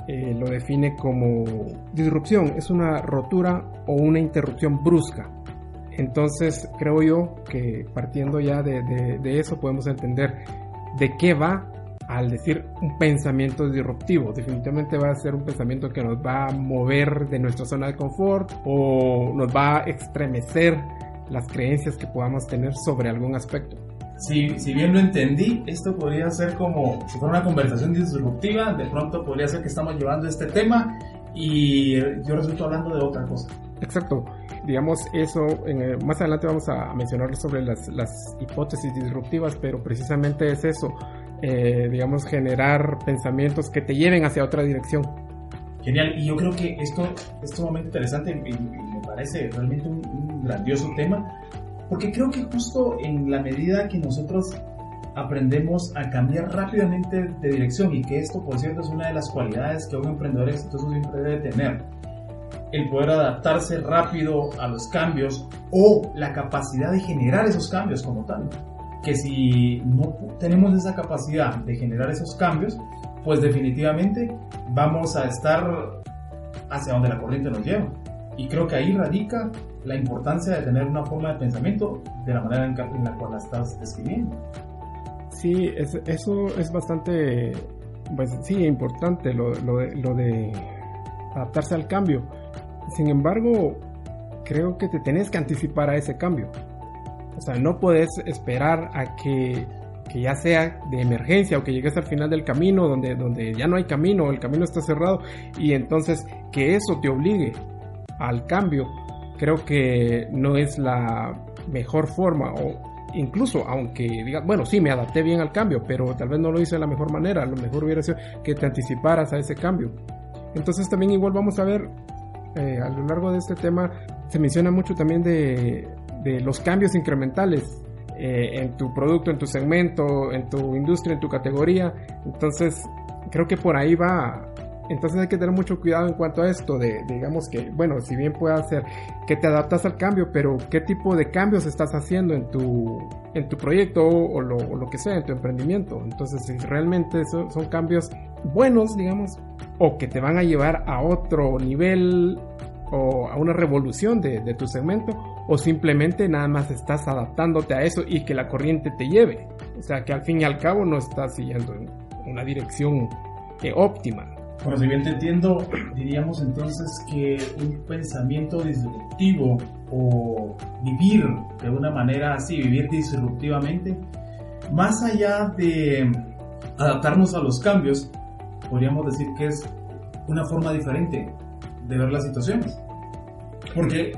eh, 0.08 0.34
lo 0.36 0.50
define 0.50 0.96
como 0.96 1.44
disrupción, 1.92 2.54
es 2.56 2.68
una 2.68 3.00
rotura 3.00 3.70
o 3.86 3.92
una 3.92 4.18
interrupción 4.18 4.82
brusca. 4.82 5.30
Entonces 5.92 6.68
creo 6.80 7.00
yo 7.00 7.44
que 7.48 7.86
partiendo 7.94 8.40
ya 8.40 8.60
de, 8.64 9.38
eso 9.38 9.60
podemos 9.60 9.86
entender 9.86 10.34
de 10.98 11.16
qué 11.16 11.34
va 11.34 11.70
al 12.08 12.30
decir 12.30 12.64
un 12.80 12.98
pensamiento 12.98 13.68
disruptivo. 13.68 14.32
Definitivamente 14.32 14.96
va 14.98 15.10
a 15.10 15.14
ser 15.14 15.34
un 15.34 15.44
pensamiento 15.44 15.90
que 15.90 16.02
nos 16.02 16.16
va 16.18 16.46
a 16.46 16.52
mover 16.52 17.28
de 17.28 17.38
nuestra 17.38 17.66
zona 17.66 17.88
de 17.88 17.96
confort 17.96 18.50
o 18.64 19.32
nos 19.34 19.54
va 19.54 19.78
a 19.78 19.80
estremecer 19.82 20.78
las 21.30 21.46
creencias 21.46 21.96
que 21.96 22.06
podamos 22.06 22.46
tener 22.46 22.74
sobre 22.74 23.10
algún 23.10 23.36
aspecto. 23.36 23.76
Si, 24.16 24.58
si 24.58 24.72
bien 24.74 24.94
lo 24.94 24.98
entendí, 24.98 25.62
esto 25.66 25.94
podría 25.96 26.30
ser 26.30 26.54
como 26.54 27.06
si 27.08 27.18
fuera 27.18 27.38
una 27.38 27.44
conversación 27.44 27.92
disruptiva, 27.92 28.72
de 28.72 28.86
pronto 28.86 29.22
podría 29.22 29.46
ser 29.46 29.60
que 29.60 29.68
estamos 29.68 29.94
llevando 29.96 30.26
este 30.26 30.46
tema 30.46 30.98
y 31.34 31.94
yo 31.94 32.34
resulto 32.34 32.64
hablando 32.64 32.96
de 32.96 33.04
otra 33.04 33.24
cosa. 33.26 33.48
Exacto. 33.80 34.24
Digamos, 34.66 34.98
eso, 35.12 35.46
en, 35.66 36.04
más 36.04 36.20
adelante 36.20 36.46
vamos 36.46 36.68
a 36.68 36.92
mencionar 36.94 37.36
sobre 37.36 37.62
las, 37.62 37.86
las 37.88 38.36
hipótesis 38.40 38.92
disruptivas, 38.94 39.56
pero 39.56 39.82
precisamente 39.82 40.50
es 40.50 40.64
eso, 40.64 40.88
eh, 41.40 41.88
digamos, 41.90 42.24
generar 42.26 42.98
pensamientos 43.04 43.70
que 43.70 43.80
te 43.80 43.94
lleven 43.94 44.24
hacia 44.24 44.42
otra 44.42 44.62
dirección. 44.64 45.02
Genial, 45.82 46.18
y 46.18 46.26
yo 46.26 46.36
creo 46.36 46.50
que 46.50 46.76
esto 46.80 47.08
es 47.42 47.50
sumamente 47.50 47.88
interesante 47.88 48.30
y, 48.30 48.52
me 48.52 49.00
parece 49.06 49.48
realmente 49.50 49.88
un, 49.88 50.42
grandioso 50.42 50.90
tema, 50.96 51.40
porque 51.88 52.10
creo 52.10 52.30
que 52.30 52.42
justo 52.42 52.96
en 53.04 53.30
la 53.30 53.40
medida 53.40 53.86
que 53.88 53.98
nosotros 53.98 54.56
aprendemos 55.14 55.92
a 55.96 56.10
cambiar 56.10 56.52
rápidamente 56.54 57.28
de 57.40 57.48
dirección 57.48 57.94
y 57.94 58.02
que 58.02 58.18
esto, 58.18 58.44
por 58.44 58.58
cierto, 58.58 58.80
es 58.80 58.88
una 58.88 59.08
de 59.08 59.14
las 59.14 59.30
cualidades 59.30 59.86
que 59.88 59.96
un 59.96 60.08
emprendedor 60.08 60.48
exitoso 60.48 60.90
siempre 60.90 61.22
debe 61.22 61.50
tener, 61.50 61.82
el 62.72 62.88
poder 62.90 63.10
adaptarse 63.10 63.80
rápido 63.80 64.50
a 64.60 64.68
los 64.68 64.88
cambios 64.88 65.46
o 65.70 66.12
la 66.14 66.32
capacidad 66.32 66.92
de 66.92 67.00
generar 67.00 67.46
esos 67.46 67.68
cambios 67.68 68.02
como 68.02 68.24
tal 68.24 68.48
que 69.02 69.14
si 69.14 69.80
no 69.84 70.16
tenemos 70.38 70.74
esa 70.74 70.94
capacidad 70.94 71.56
de 71.56 71.76
generar 71.76 72.10
esos 72.10 72.34
cambios, 72.36 72.76
pues 73.24 73.40
definitivamente 73.40 74.28
vamos 74.70 75.16
a 75.16 75.26
estar 75.26 76.02
hacia 76.70 76.92
donde 76.92 77.08
la 77.08 77.20
corriente 77.20 77.50
nos 77.50 77.64
lleva. 77.64 77.88
Y 78.36 78.46
creo 78.48 78.66
que 78.66 78.76
ahí 78.76 78.92
radica 78.92 79.50
la 79.84 79.96
importancia 79.96 80.56
de 80.56 80.62
tener 80.62 80.86
una 80.86 81.04
forma 81.04 81.32
de 81.32 81.38
pensamiento 81.40 82.02
de 82.24 82.34
la 82.34 82.42
manera 82.42 82.66
en, 82.66 83.04
la 83.04 83.14
cual 83.16 83.32
la 83.32 83.38
estás 83.38 83.78
describiendo. 83.80 84.36
Sí, 85.30 85.72
eso 86.06 86.46
es 86.58 86.72
bastante, 86.72 87.52
pues 88.14 88.30
sí, 88.42 88.64
importante 88.64 89.32
lo, 89.32 89.50
de, 89.50 89.96
lo 89.96 90.14
de 90.14 90.52
adaptarse 91.34 91.74
al 91.74 91.86
cambio. 91.86 92.22
Sin 92.96 93.08
embargo, 93.08 93.76
creo 94.44 94.78
que 94.78 94.88
te 94.88 95.00
tenés 95.00 95.30
que 95.30 95.38
anticipar 95.38 95.90
a 95.90 95.96
ese 95.96 96.16
cambio. 96.16 96.48
O 97.38 97.40
sea, 97.40 97.54
no 97.54 97.78
puedes 97.78 98.08
esperar 98.26 98.90
a 98.92 99.14
que, 99.16 99.64
que, 100.10 100.20
ya 100.20 100.34
sea 100.34 100.80
de 100.90 101.00
emergencia 101.00 101.56
o 101.56 101.62
que 101.62 101.72
llegues 101.72 101.96
al 101.96 102.04
final 102.04 102.28
del 102.28 102.44
camino 102.44 102.88
donde, 102.88 103.14
donde 103.14 103.54
ya 103.54 103.66
no 103.66 103.76
hay 103.76 103.84
camino, 103.84 104.30
el 104.30 104.40
camino 104.40 104.64
está 104.64 104.80
cerrado 104.80 105.20
y 105.56 105.72
entonces 105.72 106.26
que 106.50 106.74
eso 106.74 106.98
te 107.00 107.08
obligue 107.08 107.52
al 108.18 108.44
cambio. 108.46 108.86
Creo 109.38 109.64
que 109.64 110.26
no 110.32 110.56
es 110.56 110.78
la 110.78 111.46
mejor 111.70 112.08
forma 112.08 112.52
o 112.54 112.88
incluso 113.14 113.66
aunque 113.66 114.02
digas, 114.02 114.44
bueno, 114.44 114.66
sí, 114.66 114.80
me 114.80 114.90
adapté 114.90 115.22
bien 115.22 115.40
al 115.40 115.52
cambio, 115.52 115.82
pero 115.86 116.14
tal 116.16 116.28
vez 116.28 116.40
no 116.40 116.50
lo 116.50 116.60
hice 116.60 116.74
de 116.74 116.80
la 116.80 116.86
mejor 116.86 117.12
manera, 117.12 117.46
lo 117.46 117.56
mejor 117.56 117.84
hubiera 117.84 118.02
sido 118.02 118.18
que 118.42 118.54
te 118.54 118.66
anticiparas 118.66 119.32
a 119.32 119.38
ese 119.38 119.54
cambio. 119.54 119.92
Entonces 120.54 120.88
también 120.88 121.12
igual 121.12 121.32
vamos 121.32 121.58
a 121.60 121.64
ver 121.64 121.88
eh, 122.56 122.80
a 122.82 122.88
lo 122.88 123.06
largo 123.06 123.30
de 123.30 123.38
este 123.38 123.54
tema, 123.54 123.90
se 124.28 124.38
menciona 124.38 124.70
mucho 124.70 124.94
también 124.94 125.22
de, 125.22 125.88
los 126.40 126.60
cambios 126.60 126.94
incrementales 126.94 127.62
eh, 128.16 128.60
en 128.60 128.76
tu 128.76 128.92
producto, 128.94 129.30
en 129.30 129.38
tu 129.38 129.46
segmento, 129.46 130.32
en 130.32 130.48
tu 130.48 130.74
industria, 130.74 131.14
en 131.14 131.20
tu 131.20 131.28
categoría. 131.28 131.92
Entonces, 132.24 132.82
creo 133.30 133.46
que 133.46 133.56
por 133.56 133.76
ahí 133.76 133.94
va 133.94 134.48
entonces 134.88 135.20
hay 135.20 135.28
que 135.28 135.36
tener 135.36 135.54
mucho 135.54 135.78
cuidado 135.80 136.08
en 136.08 136.14
cuanto 136.14 136.42
a 136.42 136.50
esto 136.50 136.78
de, 136.78 137.04
digamos 137.06 137.48
que, 137.48 137.70
bueno, 137.70 138.00
si 138.00 138.16
bien 138.16 138.32
puede 138.32 138.62
ser 138.64 138.84
que 139.26 139.36
te 139.36 139.46
adaptas 139.46 139.84
al 139.84 139.96
cambio, 139.96 140.30
pero 140.32 140.56
qué 140.70 140.80
tipo 140.80 141.14
de 141.14 141.30
cambios 141.30 141.66
estás 141.66 141.94
haciendo 141.94 142.34
en 142.34 142.50
tu, 142.50 143.06
en 143.34 143.48
tu 143.48 143.56
proyecto 143.56 144.06
o 144.06 144.40
lo, 144.40 144.56
lo 144.56 144.86
que 144.88 144.98
sea, 144.98 145.16
en 145.16 145.26
tu 145.26 145.32
emprendimiento. 145.32 146.00
Entonces, 146.02 146.46
si 146.46 146.56
realmente 146.56 147.22
son, 147.30 147.50
son 147.50 147.66
cambios 147.66 148.08
buenos, 148.54 148.96
digamos, 148.96 149.38
o 149.78 149.98
que 149.98 150.08
te 150.08 150.20
van 150.20 150.38
a 150.38 150.42
llevar 150.42 150.84
a 150.86 151.02
otro 151.02 151.58
nivel 151.58 152.38
o 152.90 153.28
a 153.28 153.36
una 153.36 153.52
revolución 153.52 154.20
de, 154.20 154.54
tu 154.54 154.66
segmento 154.66 155.12
o 155.48 155.56
simplemente 155.56 156.28
nada 156.28 156.46
más 156.46 156.70
estás 156.70 157.08
adaptándote 157.08 157.74
a 157.74 157.82
eso 157.82 158.02
y 158.06 158.24
que 158.24 158.34
la 158.34 158.48
corriente 158.48 158.92
te 158.98 159.08
lleve. 159.08 159.48
O 159.78 159.82
sea 159.82 160.04
que 160.04 160.12
al 160.12 160.22
fin 160.22 160.42
y 160.42 160.44
al 160.44 160.58
cabo 160.58 160.84
no 160.84 160.98
estás 160.98 161.36
siguiendo 161.36 161.74
en 161.74 161.88
una 162.26 162.44
dirección 162.44 163.08
eh, 163.62 163.72
óptima. 163.74 164.26
Por 164.62 164.78
si 164.78 164.86
bien 164.86 165.02
te 165.02 165.10
entiendo, 165.10 165.66
diríamos 165.94 166.42
entonces 166.42 166.86
que 167.10 167.38
un 167.58 167.82
pensamiento 167.86 168.62
disruptivo 168.62 169.56
o 169.90 170.54
vivir 170.82 171.24
de 171.62 171.70
una 171.70 171.90
manera 171.90 172.34
así, 172.34 172.58
vivir 172.58 172.88
disruptivamente, 172.90 173.96
más 174.70 175.02
allá 175.02 175.48
de 175.56 176.12
adaptarnos 176.76 177.34
a 177.34 177.38
los 177.38 177.58
cambios, 177.60 178.10
podríamos 178.68 179.06
decir 179.06 179.26
que 179.38 179.46
es 179.46 179.66
una 180.26 180.44
forma 180.44 180.72
diferente 180.74 181.32
de 181.86 181.98
ver 181.98 182.12
las 182.12 182.24
situaciones. 182.24 182.78
Porque 183.74 184.12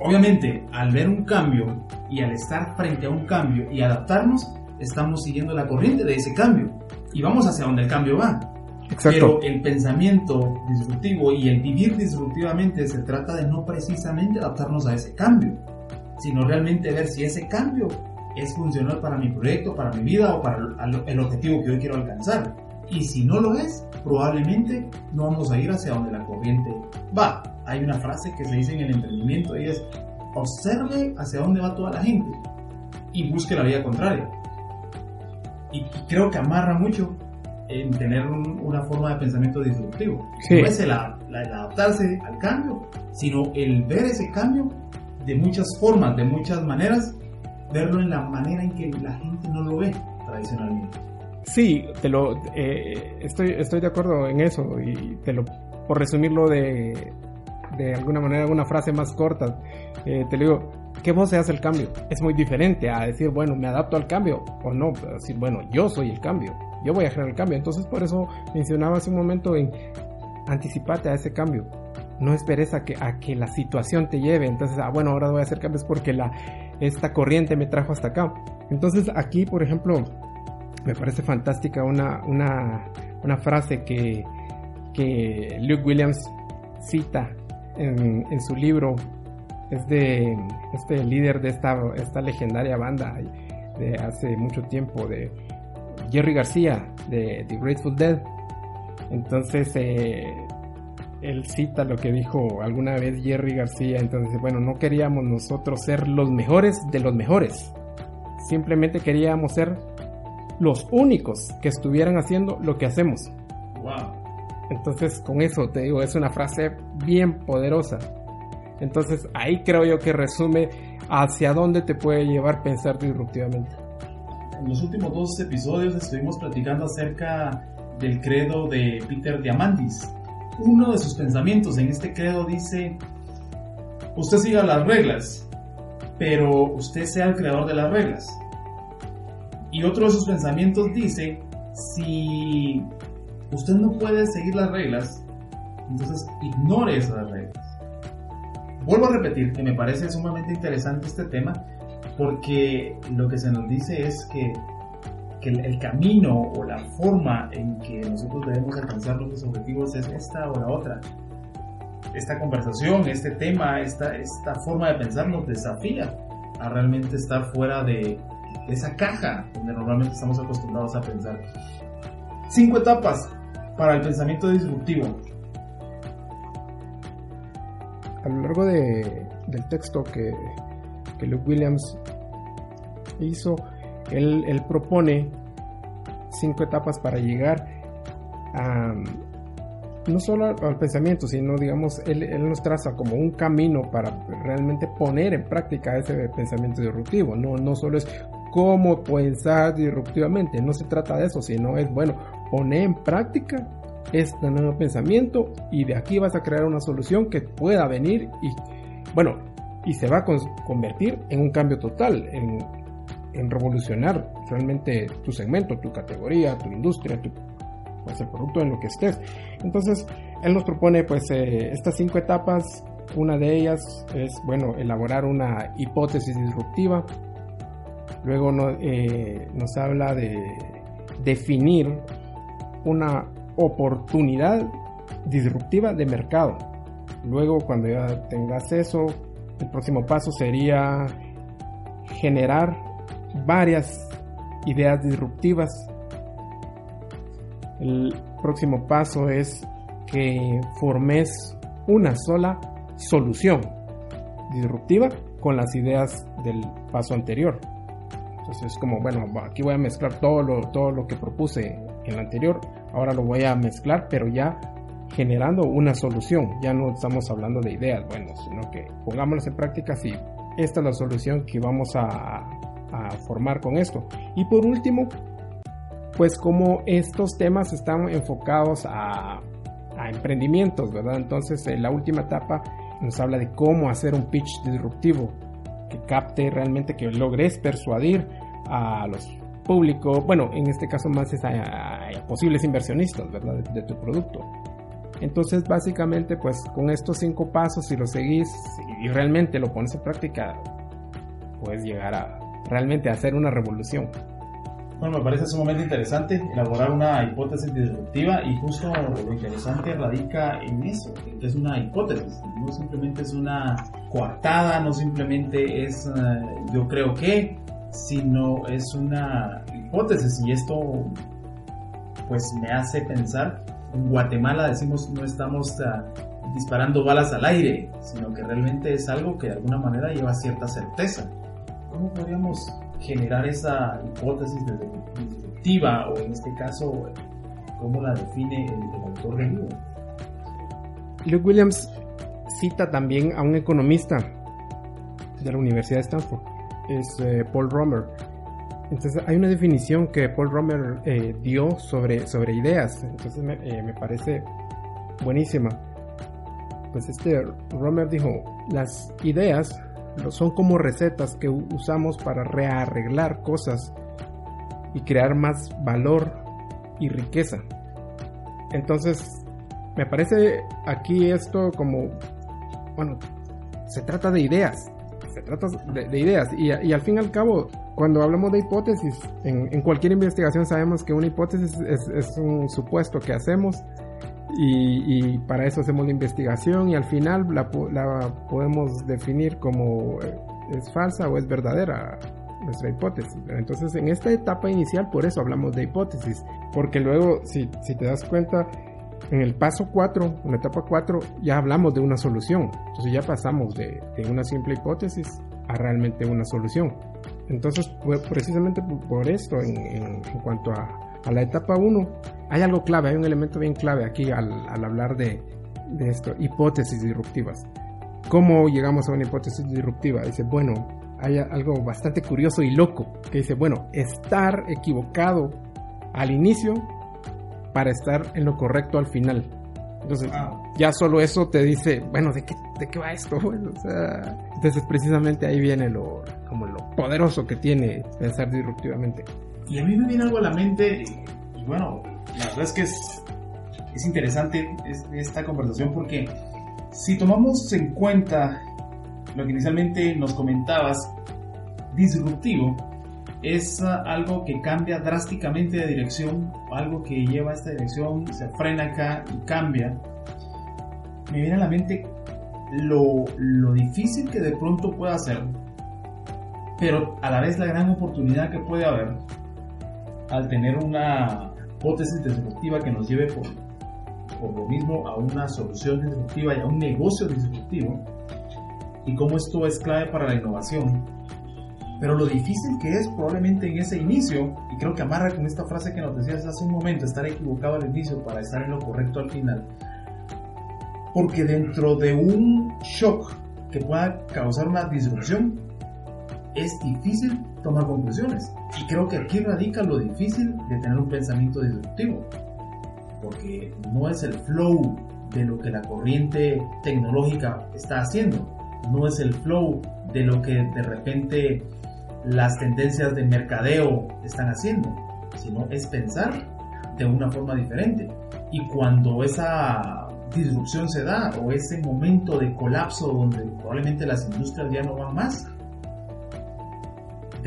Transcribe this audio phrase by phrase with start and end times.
[0.00, 5.22] obviamente al ver un cambio y al estar frente a un cambio y adaptarnos, estamos
[5.24, 6.70] siguiendo la corriente de ese cambio
[7.12, 8.40] y vamos hacia donde el cambio va.
[9.02, 14.94] Pero el pensamiento disruptivo y el vivir disruptivamente se trata de no precisamente adaptarnos a
[14.94, 15.56] ese cambio,
[16.18, 17.88] sino realmente ver si ese cambio
[18.36, 20.58] es funcional para mi proyecto, para mi vida o para
[21.06, 22.54] el objetivo que yo quiero alcanzar.
[22.88, 26.70] Y si no lo es, probablemente no vamos a ir hacia donde la corriente
[27.16, 27.42] va.
[27.66, 29.82] Hay una frase que se dice en el emprendimiento y es
[30.34, 32.30] observe hacia dónde va toda la gente
[33.12, 34.28] y busque la vía contraria.
[35.72, 37.16] Y creo que amarra mucho
[37.68, 40.30] en tener una forma de pensamiento disruptivo.
[40.50, 44.68] No es el, adaptarse al cambio, sino el ver ese cambio
[45.24, 47.14] de muchas formas, de muchas maneras,
[47.72, 49.92] verlo en la manera en que la gente no lo ve
[50.26, 50.98] tradicionalmente.
[51.44, 55.44] Sí, te lo eh, estoy estoy de acuerdo en eso y te lo
[55.86, 57.12] por resumirlo de
[57.76, 59.58] de alguna manera una frase más corta
[60.04, 60.70] eh, te digo
[61.02, 61.90] ¿qué voz se hace el cambio?
[62.10, 65.88] Es muy diferente a decir bueno me adapto al cambio o no decir bueno yo
[65.88, 66.52] soy el cambio
[66.86, 67.58] yo voy a generar el cambio.
[67.58, 69.70] Entonces por eso mencionaba hace un momento en
[70.46, 71.66] anticipate a ese cambio.
[72.20, 74.46] No esperes a que, a que la situación te lleve.
[74.46, 76.30] Entonces, ah, bueno, ahora voy a hacer cambios porque la,
[76.80, 78.32] esta corriente me trajo hasta acá.
[78.70, 80.02] Entonces aquí, por ejemplo,
[80.84, 82.86] me parece fantástica una, una,
[83.22, 84.24] una frase que,
[84.94, 86.30] que Luke Williams
[86.80, 87.28] cita
[87.78, 88.96] en, su libro.
[89.70, 90.36] Es de
[90.74, 93.18] este líder de esta, esta legendaria banda
[93.78, 95.30] de hace mucho tiempo, de
[96.10, 98.22] Jerry García de The Grateful Dead.
[99.10, 100.32] Entonces, eh,
[101.22, 103.98] él cita lo que dijo alguna vez Jerry García.
[103.98, 107.72] Entonces, bueno, no queríamos nosotros ser los mejores de los mejores.
[108.48, 109.76] Simplemente queríamos ser
[110.58, 113.30] los únicos que estuvieran haciendo lo que hacemos.
[114.70, 117.98] Entonces, con eso te digo, es una frase bien poderosa.
[118.80, 120.68] Entonces, ahí creo yo que resume
[121.08, 123.86] hacia dónde te puede llevar pensar disruptivamente
[124.58, 127.64] en los últimos dos episodios estuvimos platicando acerca
[127.98, 130.08] del credo de Peter Diamandis.
[130.58, 132.96] Uno de sus pensamientos en este credo dice,
[134.16, 135.48] usted siga las reglas,
[136.18, 138.26] pero usted sea el creador de las reglas.
[139.70, 141.38] Y otro de sus pensamientos dice,
[141.94, 142.82] si
[143.52, 145.24] usted no puede seguir las reglas,
[145.88, 147.78] entonces ignore esas reglas.
[148.84, 151.64] Vuelvo a repetir que me parece sumamente interesante este tema
[152.16, 154.52] porque lo que se nos dice es que,
[155.42, 160.58] el, camino o la forma en que nosotros debemos alcanzar nuestros objetivos es esta o
[160.58, 161.00] la otra.
[162.14, 166.12] Esta conversación, este tema, esta, esta forma de pensar nos desafía
[166.58, 168.18] a realmente estar fuera de
[168.68, 171.38] esa caja donde normalmente estamos acostumbrados a pensar.
[172.48, 173.28] Cinco etapas
[173.76, 175.16] para el pensamiento disruptivo.
[178.24, 180.32] A lo largo de, del texto que
[181.18, 181.98] que Luke Williams
[183.20, 183.56] hizo,
[184.10, 185.30] él, propone
[186.30, 187.66] cinco etapas para llegar
[188.54, 188.94] a
[190.06, 194.86] no solo al pensamiento, sino digamos, él, él, nos traza como un camino para realmente
[194.96, 197.34] poner en práctica ese pensamiento disruptivo.
[197.34, 198.06] No, no solo es
[198.52, 200.62] cómo pensar disruptivamente.
[200.62, 202.14] No se trata de eso, sino es, bueno,
[202.50, 203.68] poner en práctica
[204.12, 208.50] este nuevo pensamiento y de aquí vas a crear una solución que pueda venir y,
[209.14, 209.38] bueno,
[209.84, 210.24] y se va a
[210.66, 212.58] convertir en un cambio total, en,
[213.34, 217.30] en revolucionar realmente tu segmento, tu categoría, tu industria, tu
[218.06, 219.20] pues, el producto en lo que estés.
[219.62, 220.06] Entonces,
[220.42, 222.64] él nos propone pues eh, estas cinco etapas.
[223.16, 223.80] Una de ellas
[224.14, 227.04] es, bueno, elaborar una hipótesis disruptiva.
[228.24, 230.36] Luego eh, nos habla de
[231.24, 231.98] definir
[232.86, 233.26] una
[233.56, 234.66] oportunidad
[235.26, 236.56] disruptiva de mercado.
[237.24, 239.06] Luego, cuando ya tengas eso,
[239.60, 241.06] el próximo paso sería
[242.20, 242.76] generar
[243.44, 244.08] varias
[244.66, 245.70] ideas disruptivas.
[247.80, 249.66] El próximo paso es
[250.06, 251.56] que formes
[251.88, 252.58] una sola
[252.96, 253.60] solución
[254.52, 255.08] disruptiva
[255.40, 256.60] con las ideas del
[256.92, 257.60] paso anterior.
[258.38, 261.78] Entonces es como, bueno, aquí voy a mezclar todo lo, todo lo que propuse
[262.10, 262.60] el anterior,
[262.92, 264.58] ahora lo voy a mezclar, pero ya
[265.14, 266.60] generando una solución.
[266.62, 270.12] Ya no estamos hablando de ideas, bueno, sino que pongámoslas en práctica si
[270.56, 272.38] esta es la solución que vamos a,
[272.92, 274.06] a formar con esto.
[274.34, 275.08] Y por último,
[276.16, 279.40] pues como estos temas están enfocados a,
[279.98, 281.16] a emprendimientos, ¿verdad?
[281.16, 282.62] Entonces, en la última etapa
[283.00, 285.28] nos habla de cómo hacer un pitch disruptivo
[285.90, 288.26] que capte realmente, que logres persuadir
[288.68, 289.26] a los
[289.64, 291.50] públicos, bueno, en este caso más es a,
[292.28, 293.54] posibles inversionistas, ¿verdad?
[293.72, 294.40] De, tu producto.
[295.20, 298.48] Entonces, básicamente, pues con estos cinco pasos, si lo seguís
[299.02, 300.60] y realmente lo pones en práctica,
[301.64, 304.10] puedes llegar a realmente hacer una revolución.
[304.98, 310.82] Bueno, me parece sumamente interesante elaborar una hipótesis disruptiva y justo lo interesante radica en
[310.84, 313.76] eso, es una hipótesis, no simplemente es una
[314.10, 316.12] coartada, no simplemente es eh,
[316.72, 317.58] yo creo que,
[317.90, 321.04] sino es una hipótesis y esto
[322.28, 326.04] pues me hace pensar, en Guatemala decimos no estamos ah,
[326.54, 330.66] disparando balas al aire, sino que realmente es algo que de alguna manera lleva cierta
[330.68, 331.28] certeza.
[331.90, 334.60] ¿Cómo podríamos generar esa hipótesis
[335.18, 337.10] disruptiva o en este caso,
[337.80, 339.68] cómo la define el, autor del libro?
[341.26, 341.90] Luke Williams
[342.60, 344.18] cita también a un economista
[345.42, 346.40] de la Universidad de Stanford,
[346.88, 348.04] es eh, Paul Romer.
[348.90, 353.82] Entonces hay una definición que Paul Romer eh, dio sobre, sobre ideas, entonces me, eh,
[353.82, 354.42] me parece
[355.24, 355.70] buenísima.
[356.92, 359.76] Pues este Romer dijo, las ideas
[360.30, 363.92] son como recetas que usamos para rearreglar cosas
[364.94, 366.32] y crear más valor
[366.98, 367.58] y riqueza.
[368.72, 369.44] Entonces,
[369.96, 372.10] me parece aquí esto como,
[372.96, 373.18] bueno,
[373.86, 374.90] se trata de ideas,
[375.32, 379.80] se trata de, ideas y, al fin y al cabo, cuando hablamos de hipótesis, en,
[379.80, 383.82] cualquier investigación sabemos que una hipótesis es, es un supuesto que hacemos
[384.58, 387.70] y, para eso hacemos la investigación y al final la,
[388.48, 390.38] podemos definir como eh,
[390.70, 392.18] es falsa o es verdadera
[392.64, 393.36] nuestra hipótesis.
[393.48, 398.06] Entonces en esta etapa inicial por eso hablamos de hipótesis, porque luego si, si te
[398.06, 398.66] das cuenta
[399.30, 403.22] en el paso 4, en la etapa 4 ya hablamos de una solución, entonces ya
[403.22, 406.94] pasamos de, de una simple hipótesis a realmente una solución.
[407.48, 407.88] Entonces,
[408.28, 412.08] precisamente por esto, en, en cuanto a, a la etapa 1,
[412.50, 414.52] hay algo clave, hay un elemento bien clave aquí al,
[414.84, 415.42] hablar de,
[416.00, 417.64] esto, hipótesis disruptivas.
[418.28, 420.22] ¿Cómo llegamos a una hipótesis disruptiva?
[420.22, 420.88] Dice, bueno,
[421.20, 425.50] hay algo bastante curioso y loco, que dice, bueno, estar equivocado
[426.14, 426.74] al inicio
[427.72, 429.48] para estar en lo correcto al final.
[430.02, 430.30] Entonces,
[430.78, 433.36] ya solo eso te dice, bueno, ¿de qué, de qué va esto?
[434.54, 439.24] entonces, precisamente ahí viene lo, como lo poderoso que tiene pensar disruptivamente.
[439.68, 441.04] Y a mí me viene algo a la mente,
[441.56, 442.02] y bueno,
[442.38, 443.22] la verdad es que es,
[443.94, 444.68] es interesante
[445.12, 446.28] esta conversación porque
[446.92, 448.60] si tomamos en cuenta
[449.34, 451.10] lo que inicialmente nos comentabas,
[451.94, 452.76] disruptivo,
[453.42, 458.84] es algo que cambia drásticamente de dirección, algo que lleva a esta dirección, se frena
[458.84, 459.96] acá y cambia.
[461.32, 462.06] Me viene a la mente
[462.72, 465.42] lo, lo difícil que de pronto pueda ser,
[466.78, 469.16] pero a la vez la gran oportunidad que puede haber
[470.30, 473.46] al tener una hipótesis disruptiva que nos lleve por,
[474.40, 478.04] por lo mismo a una solución disruptiva y a un negocio disruptivo
[479.06, 481.04] y cómo esto es clave para la innovación.
[482.00, 485.64] Pero lo difícil que es probablemente en ese inicio, y creo que amarra con esta
[485.64, 488.78] frase que nos decías hace un momento, estar equivocado al inicio para estar en lo
[488.80, 489.64] correcto al final.
[491.14, 493.32] Porque dentro de un shock
[493.70, 495.58] que pueda causar una disrupción,
[496.56, 498.52] es difícil tomar conclusiones.
[498.80, 502.24] Y creo que aquí radica lo difícil de tener un pensamiento disruptivo.
[503.22, 504.96] Porque no es el flow
[505.34, 508.46] de lo que la corriente tecnológica está haciendo.
[508.90, 511.62] No es el flow de lo que de repente
[512.24, 514.94] las tendencias de mercadeo están haciendo,
[515.36, 516.32] sino es pensar
[516.96, 518.08] de una forma diferente.
[518.52, 524.72] Y cuando esa disrupción se da o ese momento de colapso donde probablemente las industrias
[524.72, 525.46] ya no van más,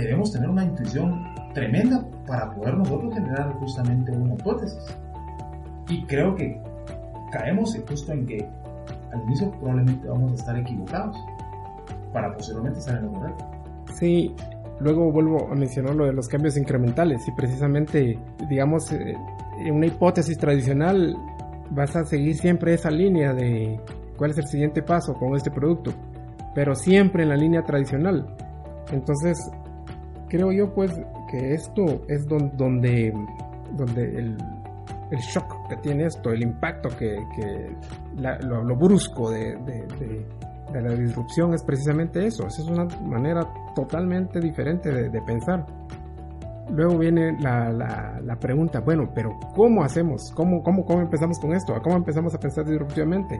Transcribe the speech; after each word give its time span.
debemos 0.02 0.32
tener 0.32 0.50
una 0.50 0.64
intuición 0.64 1.26
tremenda 1.54 2.06
para 2.26 2.52
poder 2.52 2.78
nosotros 2.78 3.14
generar 3.14 3.54
justamente 3.54 4.12
una 4.12 4.34
hipótesis. 4.34 4.86
Y 5.90 6.04
creo 6.06 6.36
que 6.36 6.62
caemos 7.32 7.78
justo 7.88 8.12
en 8.14 8.26
que 8.26 8.48
al 9.12 9.24
inicio 9.24 9.52
probablemente 9.52 10.08
vamos 10.08 10.32
a 10.32 10.36
estar 10.36 10.58
equivocados 10.58 11.18
para 12.14 12.34
posiblemente 12.34 12.80
estar 12.80 12.98
en 12.98 13.06
lo 13.06 13.14
correcto. 13.14 13.46
Sí, 13.96 14.36
luego 14.80 15.12
vuelvo 15.12 15.52
a 15.52 15.56
mencionar 15.56 15.96
lo 15.96 16.06
de 16.06 16.14
los 16.14 16.28
cambios 16.28 16.58
incrementales 16.58 17.28
y 17.28 17.32
precisamente, 17.32 18.18
digamos, 18.50 18.92
eh, 18.92 19.16
en 19.60 19.76
una 19.76 19.88
hipótesis 19.88 20.38
tradicional 20.38 21.16
vas 21.72 21.96
a 21.96 22.06
seguir 22.06 22.36
siempre 22.38 22.74
esa 22.74 22.90
línea 22.90 23.34
de 23.34 23.80
cuál 24.18 24.32
es 24.32 24.38
el 24.38 24.48
siguiente 24.48 24.82
paso 24.82 25.14
con 25.14 25.36
este 25.36 25.52
producto, 25.52 25.92
pero 26.56 26.76
siempre 26.76 27.24
en 27.24 27.30
la 27.30 27.36
línea 27.36 27.64
tradicional. 27.64 28.36
Entonces, 28.92 29.38
creo 30.30 30.52
yo 30.52 30.74
pues 30.74 30.92
que 31.30 31.54
esto 31.54 32.02
es 32.08 32.26
donde, 32.28 33.13
donde 33.76 34.04
el, 34.04 34.38
el 35.12 35.20
shock 35.20 35.68
que 35.68 35.78
tiene 35.78 36.06
esto, 36.06 36.32
el 36.32 36.44
impacto 36.44 36.89
que, 36.89 37.18
que 37.36 37.76
lo, 38.15 38.76
brusco 38.76 39.32
de, 39.32 39.56
de, 39.58 40.26
la 40.82 40.94
disrupción 40.94 41.54
es 41.54 41.63
precisamente 41.63 42.26
eso. 42.26 42.46
Esa 42.48 42.62
es 42.62 42.68
una 42.68 42.86
manera 43.02 43.42
totalmente 43.76 44.39
diferente 44.39 44.92
de, 45.10 45.22
pensar. 45.24 45.65
Luego 46.72 47.00
viene 47.00 47.36
la, 47.42 47.72
la, 47.72 48.22
la, 48.24 48.36
pregunta, 48.36 48.80
bueno, 48.80 49.10
pero 49.15 49.32
¿cómo 49.56 49.84
hacemos? 49.84 50.32
¿Cómo, 50.36 50.62
cómo, 50.62 50.86
¿Cómo 50.86 51.02
empezamos 51.02 51.39
con 51.39 51.54
esto? 51.54 51.74
¿Cómo 51.82 51.96
empezamos 51.96 52.36
a 52.36 52.39
pensar 52.39 52.65
disruptivamente? 52.65 53.39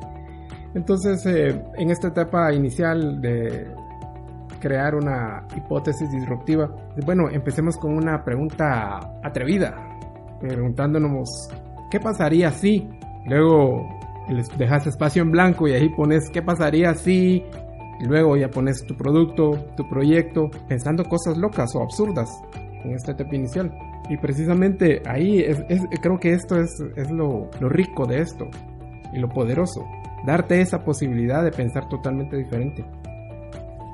Entonces, 0.74 1.24
eh, 1.28 1.64
en 1.78 1.92
esta 1.92 2.08
etapa 2.08 2.52
inicial 2.54 3.22
de, 3.22 3.68
crear 4.60 4.96
una 4.96 5.46
hipótesis 5.56 6.12
disruptiva, 6.12 6.70
bueno, 7.06 7.30
empecemos 7.30 7.78
con 7.78 7.96
una 7.96 8.24
pregunta 8.24 9.00
atrevida, 9.24 9.76
preguntándonos, 10.40 11.50
¿qué 11.90 12.00
pasaría 12.00 12.52
si? 12.52 12.90
Luego 13.26 13.88
dejas 14.58 14.88
espacio 14.88 15.24
en 15.24 15.32
blanco 15.32 15.68
y 15.68 15.74
ahí 15.74 15.90
pones, 15.90 16.30
¿qué 16.32 16.42
pasaría 16.42 16.94
si? 16.94 17.44
luego 18.08 18.38
ya 18.38 18.50
pones 18.50 18.86
tu 18.86 18.96
producto, 18.96 19.52
tu 19.76 19.88
proyecto, 19.88 20.50
pensando 20.68 21.04
cosas 21.04 21.38
locas 21.38 21.76
o 21.76 21.82
absurdas 21.82 22.30
en 22.84 22.94
esta 22.94 23.12
etapa 23.12 23.36
inicial. 23.36 23.72
Y 24.10 24.18
precisamente 24.18 25.02
ahí 25.06 25.40
es, 25.40 25.62
creo 26.02 26.20
que 26.20 26.34
esto 26.34 26.60
es, 26.60 26.72
es 26.96 27.12
lo, 27.12 27.50
lo 27.60 27.70
rico 27.70 28.06
de 28.06 28.22
esto 28.22 28.46
y 29.14 29.20
lo 29.20 29.30
poderoso. 29.30 29.86
Darte 30.26 30.62
esa 30.62 30.84
posibilidad 30.84 31.44
de 31.44 31.52
pensar 31.52 31.88
totalmente 31.90 32.38
diferente. 32.38 32.84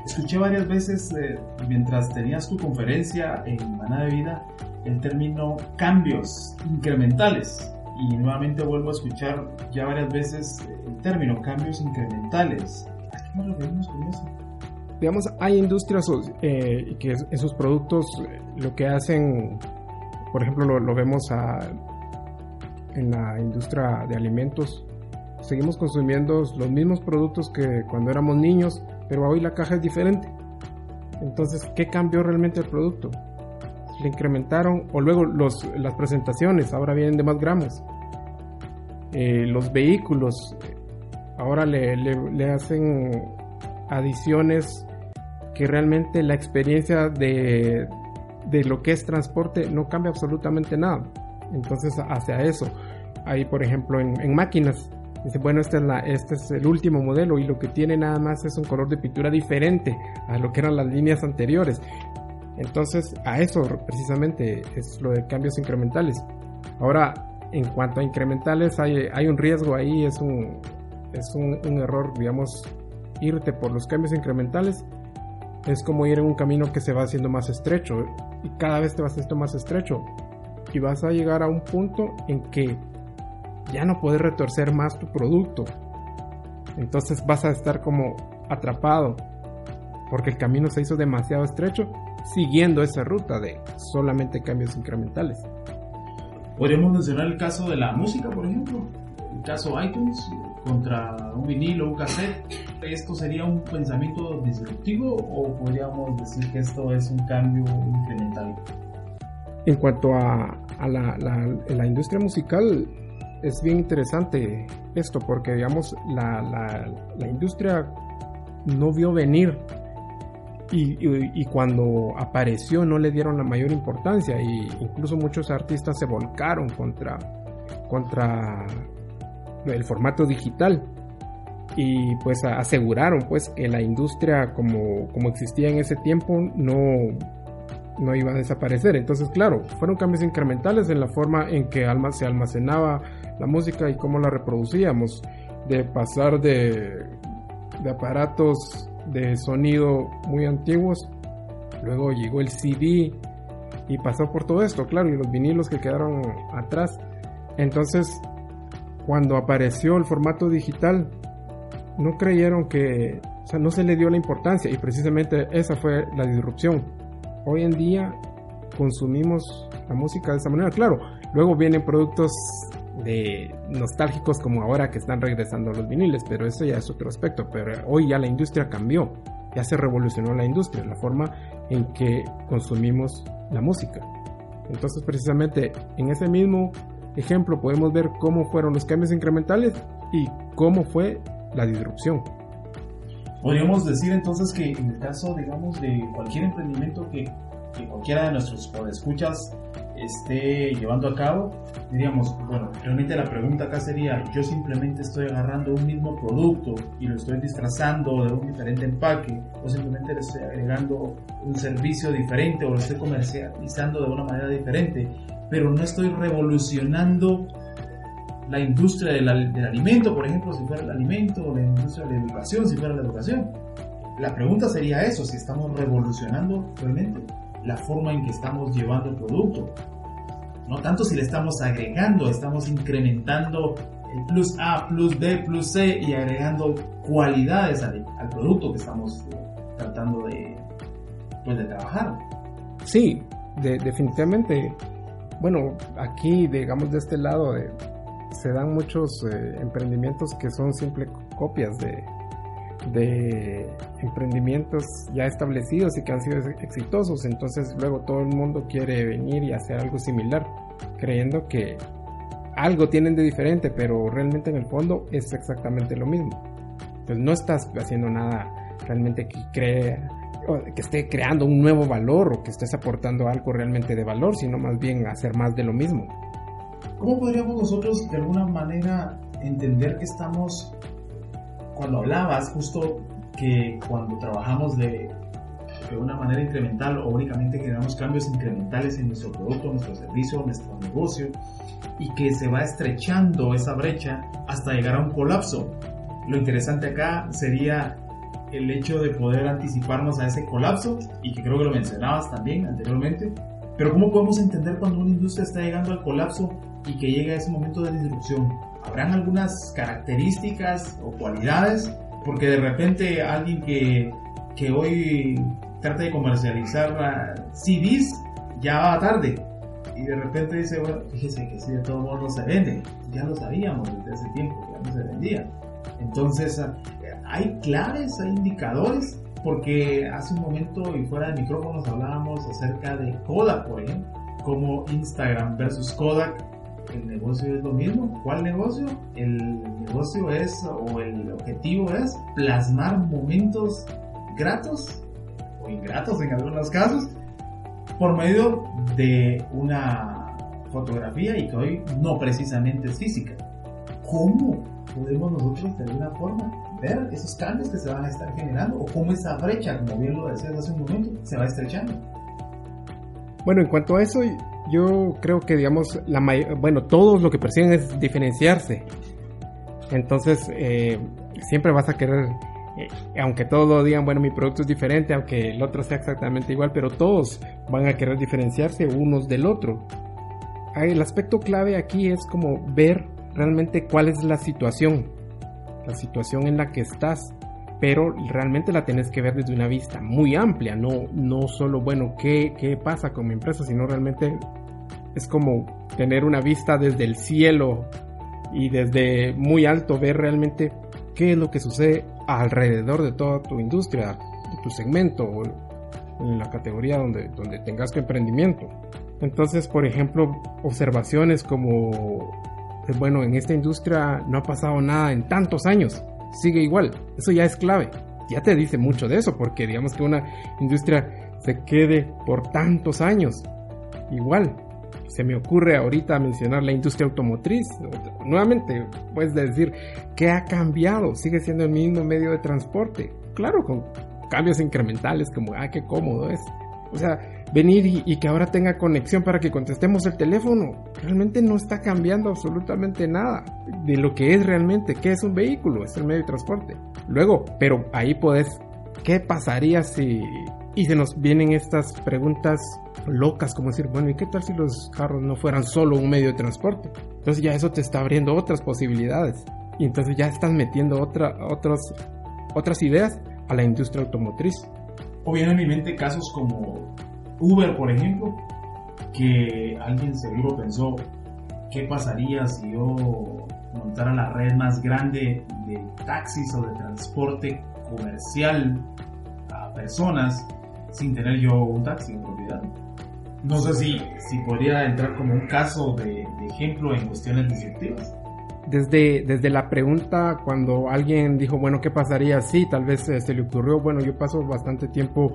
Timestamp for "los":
26.57-26.69, 35.23-35.65, 39.45-39.71, 73.71-73.87, 155.17-155.29, 175.71-175.87, 188.73-188.85, 454.53-454.89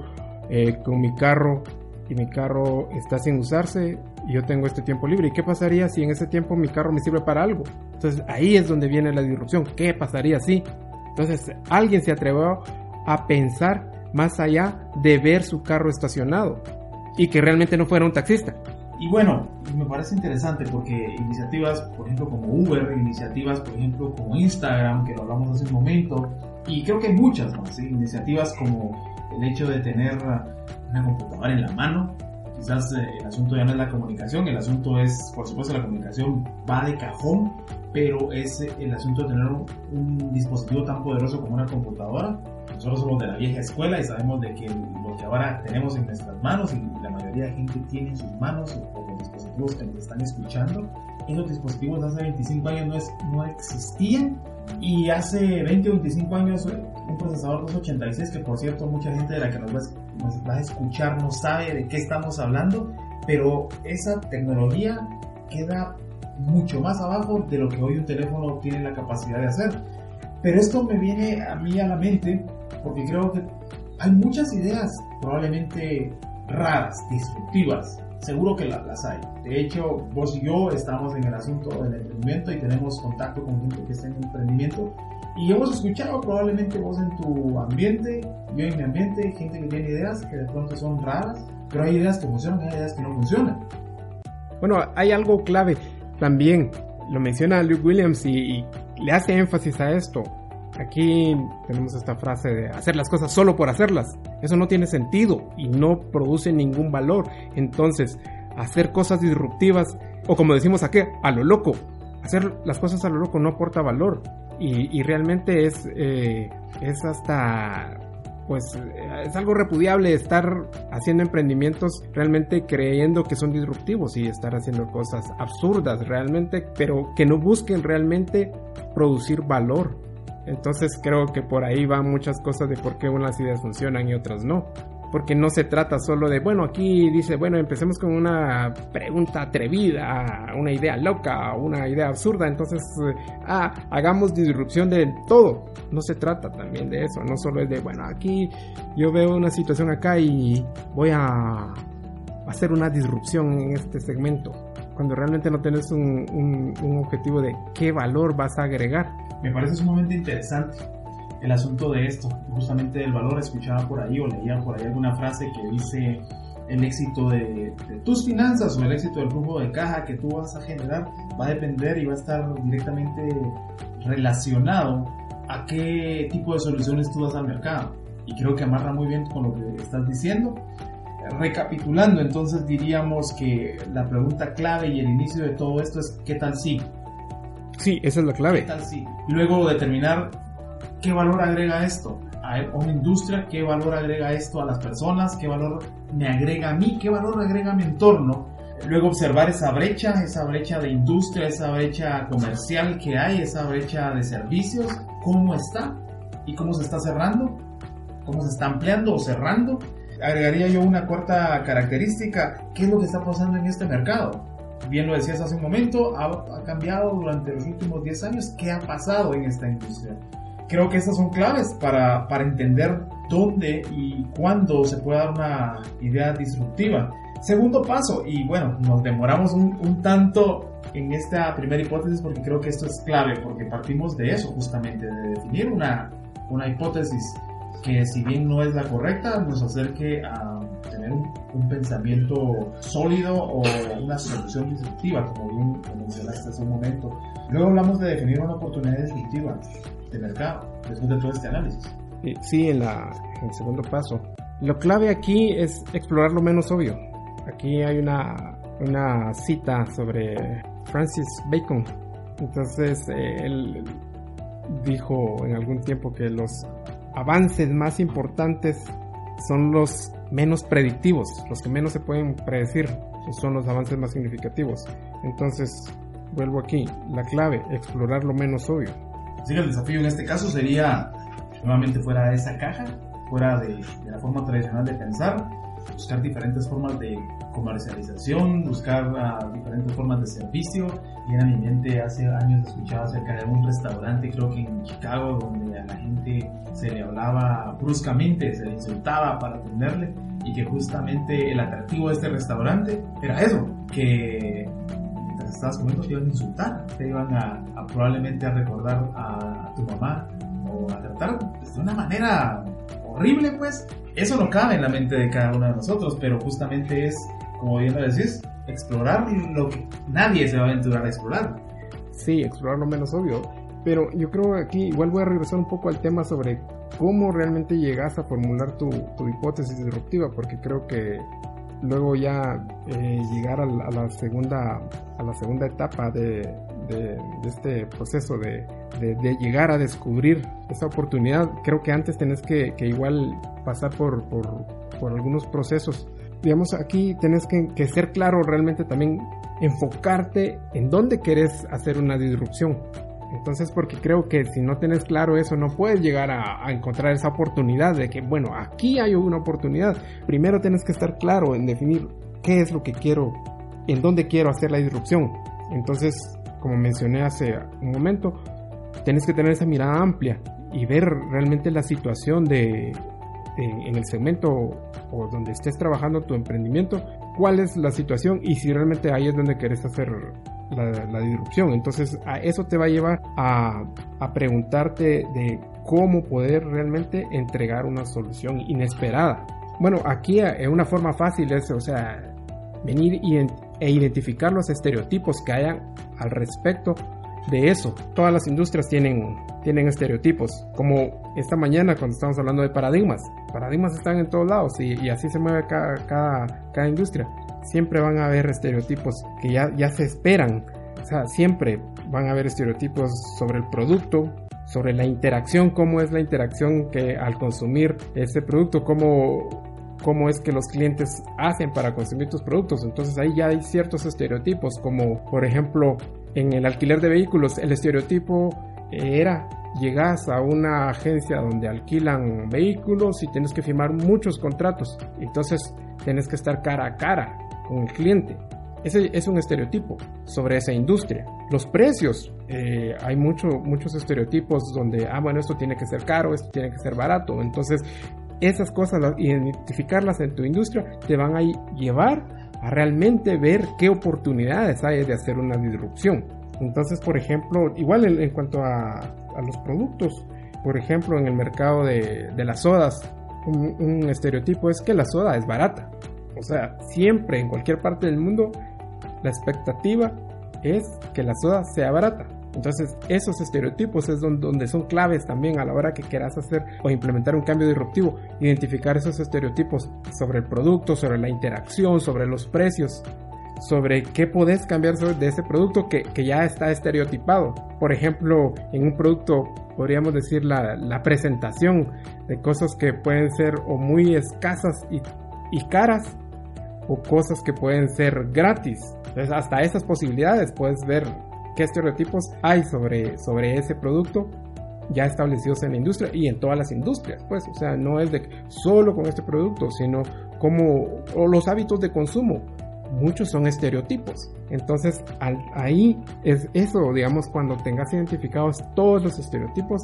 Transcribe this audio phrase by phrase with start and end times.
[0.49, 1.63] eh, con mi carro
[2.11, 5.29] y mi carro está sin usarse y yo tengo este tiempo libre.
[5.29, 7.63] ¿Y qué pasaría si en ese tiempo mi carro me sirve para algo?
[7.95, 9.65] Entonces ahí es donde viene la disrupción.
[9.77, 10.63] ¿Qué pasaría si?
[11.11, 12.63] Entonces alguien se atrevió
[13.07, 16.61] a pensar más allá de ver su carro estacionado
[17.17, 18.55] y que realmente no fuera un taxista.
[18.99, 24.37] Y bueno, me parece interesante porque iniciativas, por ejemplo, como Uber, iniciativas, por ejemplo, como
[24.37, 26.31] Instagram, que lo hablamos hace un momento,
[26.67, 28.91] y creo que hay muchas más, iniciativas como
[29.35, 30.19] el hecho de tener
[30.91, 32.15] una computadora en la mano.
[32.57, 35.83] Quizás eh, el asunto ya no es la comunicación, el asunto es, por supuesto, la
[35.83, 37.53] comunicación va de cajón,
[37.93, 42.39] pero es eh, el asunto de tener un, un dispositivo tan poderoso como una computadora.
[42.75, 46.07] Nosotros somos de la vieja escuela y sabemos de que lo que ahora tenemos en
[46.07, 49.85] nuestras manos y la mayoría de gente tiene en sus manos o los dispositivos que
[49.85, 50.89] nos están escuchando,
[51.29, 54.41] esos dispositivos hace 25 años no, es, no existían
[54.81, 59.41] y hace 20 o 25 años un procesador 286 que por cierto mucha gente de
[59.41, 59.81] la que nos va,
[60.23, 62.93] nos va a escuchar no sabe de qué estamos hablando,
[63.27, 64.99] pero esa tecnología
[65.51, 65.97] queda
[66.39, 69.83] mucho más abajo de lo que hoy un teléfono tiene la capacidad de hacer.
[70.43, 72.45] Pero esto me viene a mí a la mente
[72.83, 73.43] porque creo que
[73.99, 76.13] hay muchas ideas probablemente
[76.49, 77.99] raras, disruptivas.
[78.21, 79.19] Seguro que las hay.
[79.45, 83.61] De hecho, vos y yo estamos en el asunto del emprendimiento y tenemos contacto con
[83.61, 84.95] gente que está en emprendimiento.
[85.37, 88.21] Y hemos escuchado probablemente vos en tu ambiente,
[88.57, 91.97] yo en mi ambiente, gente que tiene ideas que de pronto son raras, pero hay
[91.97, 93.61] ideas que funcionan y hay ideas que no funcionan.
[94.61, 95.77] Bueno, hay algo clave
[96.19, 96.71] también,
[97.11, 98.65] lo menciona Luke Williams y, y
[99.03, 100.23] le hace énfasis a esto.
[100.79, 104.19] Aquí tenemos esta frase de hacer las cosas solo por hacerlas.
[104.41, 107.29] Eso no tiene sentido y no produce ningún valor.
[107.55, 108.19] Entonces,
[108.57, 111.73] hacer cosas disruptivas, o como decimos aquí, a lo loco.
[112.23, 114.23] Hacer las cosas a lo loco no aporta valor.
[114.61, 117.99] Y, y realmente es, eh, es hasta
[118.51, 118.65] pues
[119.25, 125.25] es algo repudiable estar haciendo emprendimientos realmente creyendo que son disruptivos y estar haciendo cosas
[125.39, 128.51] absurdas realmente, pero que no busquen realmente
[128.93, 129.97] producir valor.
[130.47, 134.15] Entonces creo que por ahí van muchas cosas de por qué unas ideas funcionan y
[134.15, 134.67] otras no.
[135.11, 140.55] Porque no se trata solo de, bueno, aquí dice, bueno, empecemos con una pregunta atrevida,
[140.57, 142.81] una idea loca, una idea absurda, entonces,
[143.47, 145.65] ah, hagamos disrupción de todo.
[145.91, 148.49] No se trata también de eso, no solo es de, bueno, aquí
[148.97, 151.73] yo veo una situación acá y voy a
[152.47, 154.53] hacer una disrupción en este segmento,
[154.95, 159.09] cuando realmente no tienes un, un, un objetivo de qué valor vas a agregar.
[159.43, 161.00] Me parece sumamente interesante
[161.43, 163.39] el asunto de esto, justamente del valor.
[163.39, 166.21] Escuchaba por ahí o leía por ahí alguna frase que dice
[166.69, 170.29] el éxito de, de, tus finanzas o el éxito del flujo de caja que tú
[170.29, 173.29] vas a generar va a depender y va a estar directamente
[174.05, 175.05] relacionado
[175.49, 177.97] a qué tipo de soluciones tú das al mercado.
[178.27, 180.55] Y creo que amarra muy bien con lo que estás diciendo.
[181.39, 186.37] Recapitulando, entonces diríamos que la pregunta clave y el inicio de todo esto es ¿qué
[186.37, 186.81] tal si?
[187.79, 188.61] Sí, esa es la clave.
[188.61, 189.05] ¿Qué tal si?
[189.29, 190.31] Luego determinar
[191.01, 195.47] qué valor agrega esto a una industria, qué valor agrega esto a las personas, qué
[195.47, 195.83] valor
[196.15, 198.49] me agrega a mí, qué valor agrega a mi entorno.
[198.87, 204.11] Luego observar esa brecha, esa brecha de industria, esa brecha comercial que hay, esa brecha
[204.13, 204.87] de servicios,
[205.23, 205.95] cómo está
[206.47, 207.59] y cómo se está cerrando,
[208.25, 209.79] cómo se está ampliando o cerrando.
[210.23, 214.47] Agregaría yo una cuarta característica, ¿qué es lo que está pasando en este mercado?
[214.89, 218.73] Bien lo decías hace un momento, ha, ha cambiado durante los últimos 10 años, ¿qué
[218.73, 220.17] ha pasado en esta industria?
[220.71, 225.83] Creo que estas son claves para, para entender dónde y cuándo se puede dar una
[226.01, 227.11] idea disruptiva.
[227.43, 232.61] Segundo paso, y bueno, nos demoramos un, un, tanto en esta primera hipótesis porque creo
[232.61, 236.11] que esto es clave, porque partimos de eso justamente, de definir una,
[236.51, 237.23] una hipótesis
[237.83, 240.61] que si bien no es la correcta, nos acerque a
[240.91, 243.63] tener un, un pensamiento sólido o
[244.03, 247.19] una solución disruptiva, como bien mencionaste hace un momento.
[247.51, 249.59] Luego hablamos de definir una oportunidad disruptiva
[250.11, 251.97] de mercado después de todo este análisis.
[252.43, 254.21] Sí, en, la, en el segundo paso.
[254.61, 256.99] Lo clave aquí es explorar lo menos obvio.
[257.47, 261.85] Aquí hay una, una cita sobre Francis Bacon.
[262.39, 263.85] Entonces, eh, él
[264.85, 266.51] dijo en algún tiempo que los
[267.15, 268.77] avances más importantes
[269.49, 272.87] son los menos predictivos, los que menos se pueden predecir,
[273.41, 274.85] son los avances más significativos.
[275.25, 275.71] Entonces,
[276.33, 278.91] vuelvo aquí, la clave, explorar lo menos obvio.
[279.43, 281.11] Así que el desafío en este caso sería
[281.63, 282.85] nuevamente fuera de esa caja,
[283.29, 285.49] fuera de, de la forma tradicional de pensar,
[285.93, 287.19] buscar diferentes formas de
[287.53, 290.87] comercialización, buscar uh, diferentes formas de servicio.
[291.29, 295.39] Viene a mi mente hace años escuchaba acerca de un restaurante, creo que en Chicago,
[295.39, 300.15] donde a la gente se le hablaba bruscamente, se le insultaba para atenderle
[300.45, 304.69] y que justamente el atractivo de este restaurante era eso, que
[305.51, 309.83] estabas comiendo te iban a insultar, te iban a, a probablemente a recordar a tu
[309.83, 310.29] mamá
[310.69, 312.65] o a tratar de una manera
[313.07, 313.87] horrible pues.
[314.17, 317.17] Eso no cabe en la mente de cada uno de nosotros, pero justamente es,
[317.61, 321.57] como bien lo decís, explorar lo que nadie se va a aventurar a explorar.
[322.13, 323.43] Sí, explorar lo menos obvio.
[323.85, 326.61] Pero yo creo que aquí igual voy a regresar un poco al tema sobre
[326.99, 331.19] cómo realmente llegas a formular tu, tu hipótesis disruptiva, porque creo que
[331.83, 334.81] luego ya eh, llegar a la, segunda
[335.19, 336.43] a la segunda etapa de,
[337.47, 338.67] este proceso de,
[339.41, 344.25] llegar a descubrir esa oportunidad creo que antes tenés que, igual pasar por,
[345.03, 346.07] algunos procesos.
[346.43, 349.19] Digamos aquí tenés que, que ser claro realmente también
[349.61, 352.79] enfocarte en dónde querés hacer una disrupción
[353.33, 357.13] entonces, porque creo que si no tienes claro eso, no puedes llegar a, a, encontrar
[357.13, 359.97] esa oportunidad de que, bueno, aquí hay una oportunidad.
[360.27, 362.09] Primero tienes que estar claro en definir
[362.43, 363.33] qué es lo que quiero,
[363.87, 365.31] en dónde quiero hacer la disrupción.
[365.73, 366.15] Entonces,
[366.61, 368.33] como mencioné hace un momento,
[369.05, 370.41] tienes que tener esa mirada amplia
[370.73, 372.93] y ver realmente la situación de,
[373.61, 374.51] de en el segmento
[375.11, 377.03] o donde estés trabajando tu emprendimiento,
[377.37, 380.09] cuál es la situación y si realmente ahí es donde quieres hacer
[380.71, 381.73] la, la, disrupción.
[381.73, 383.83] Entonces, a eso te va a llevar a,
[384.21, 389.47] a preguntarte de cómo poder realmente entregar una solución inesperada.
[389.81, 392.23] Bueno, aquí es una forma fácil es, o sea,
[392.85, 393.21] venir
[393.81, 396.95] e identificar los estereotipos que hayan al respecto
[397.51, 397.95] de eso.
[398.15, 403.23] Todas las industrias tienen, tienen estereotipos, como esta mañana cuando estamos hablando de paradigmas.
[403.51, 407.27] Paradigmas están en todos lados y, y así se mueve cada, cada, cada industria
[407.63, 410.65] siempre van a haber estereotipos que ya, ya se esperan.
[411.01, 414.33] O sea, siempre van a haber estereotipos sobre el producto,
[414.67, 420.41] sobre la interacción, cómo es la interacción que al consumir ese producto, cómo, cómo es
[420.41, 422.85] que los clientes hacen para consumir tus productos.
[422.85, 425.97] Entonces ahí ya hay ciertos estereotipos, como por ejemplo
[426.35, 428.51] en el alquiler de vehículos, el estereotipo
[428.93, 429.49] era
[429.79, 434.99] llegas a una agencia donde alquilan vehículos y tienes que firmar muchos contratos.
[435.21, 435.61] Entonces
[436.05, 438.37] tienes que estar cara a cara con el cliente.
[438.83, 441.27] Ese es un estereotipo sobre esa industria.
[441.51, 446.33] Los precios, eh, hay mucho, muchos estereotipos donde, ah, bueno, esto tiene que ser caro,
[446.33, 447.43] esto tiene que ser barato.
[447.43, 447.83] Entonces,
[448.41, 451.41] esas cosas, identificarlas en tu industria, te van a
[451.77, 452.25] llevar
[452.63, 456.25] a realmente ver qué oportunidades hay de hacer una disrupción.
[456.61, 459.01] Entonces, por ejemplo, igual en, en cuanto a,
[459.41, 460.25] a, los productos,
[460.63, 463.01] por ejemplo, en el mercado de, las sodas,
[463.47, 465.91] un, estereotipo es que la soda es barata.
[466.37, 468.53] O sea, siempre en cualquier parte del mundo,
[469.23, 470.13] la expectativa
[470.63, 470.85] es
[471.15, 472.27] que la soda sea barata.
[472.55, 476.91] Entonces, esos estereotipos es donde, son claves también a la hora que quieras hacer o
[476.91, 478.17] implementar un cambio disruptivo.
[478.41, 479.89] Identificar esos estereotipos
[480.19, 483.03] sobre el producto, sobre la interacción, sobre los precios,
[483.61, 487.55] sobre qué podés cambiar de ese producto que, que ya está estereotipado.
[487.79, 489.45] Por ejemplo, en un producto
[489.77, 491.89] podríamos decir la, la presentación
[492.27, 495.01] de cosas que pueden ser o muy escasas y,
[495.53, 496.17] y caras
[496.89, 498.79] o cosas que pueden ser gratis.
[499.09, 501.05] Entonces, hasta esas posibilidades puedes ver
[501.57, 504.29] qué estereotipos hay sobre, sobre ese producto
[504.93, 508.11] ya establecidos en la industria y en todas las industrias, pues, o sea, no es
[508.11, 510.03] de solo con este producto, sino
[510.39, 512.43] como o los hábitos de consumo.
[512.93, 514.33] Muchos son estereotipos.
[514.51, 519.83] Entonces, al, ahí es eso, digamos, cuando tengas identificados todos los estereotipos,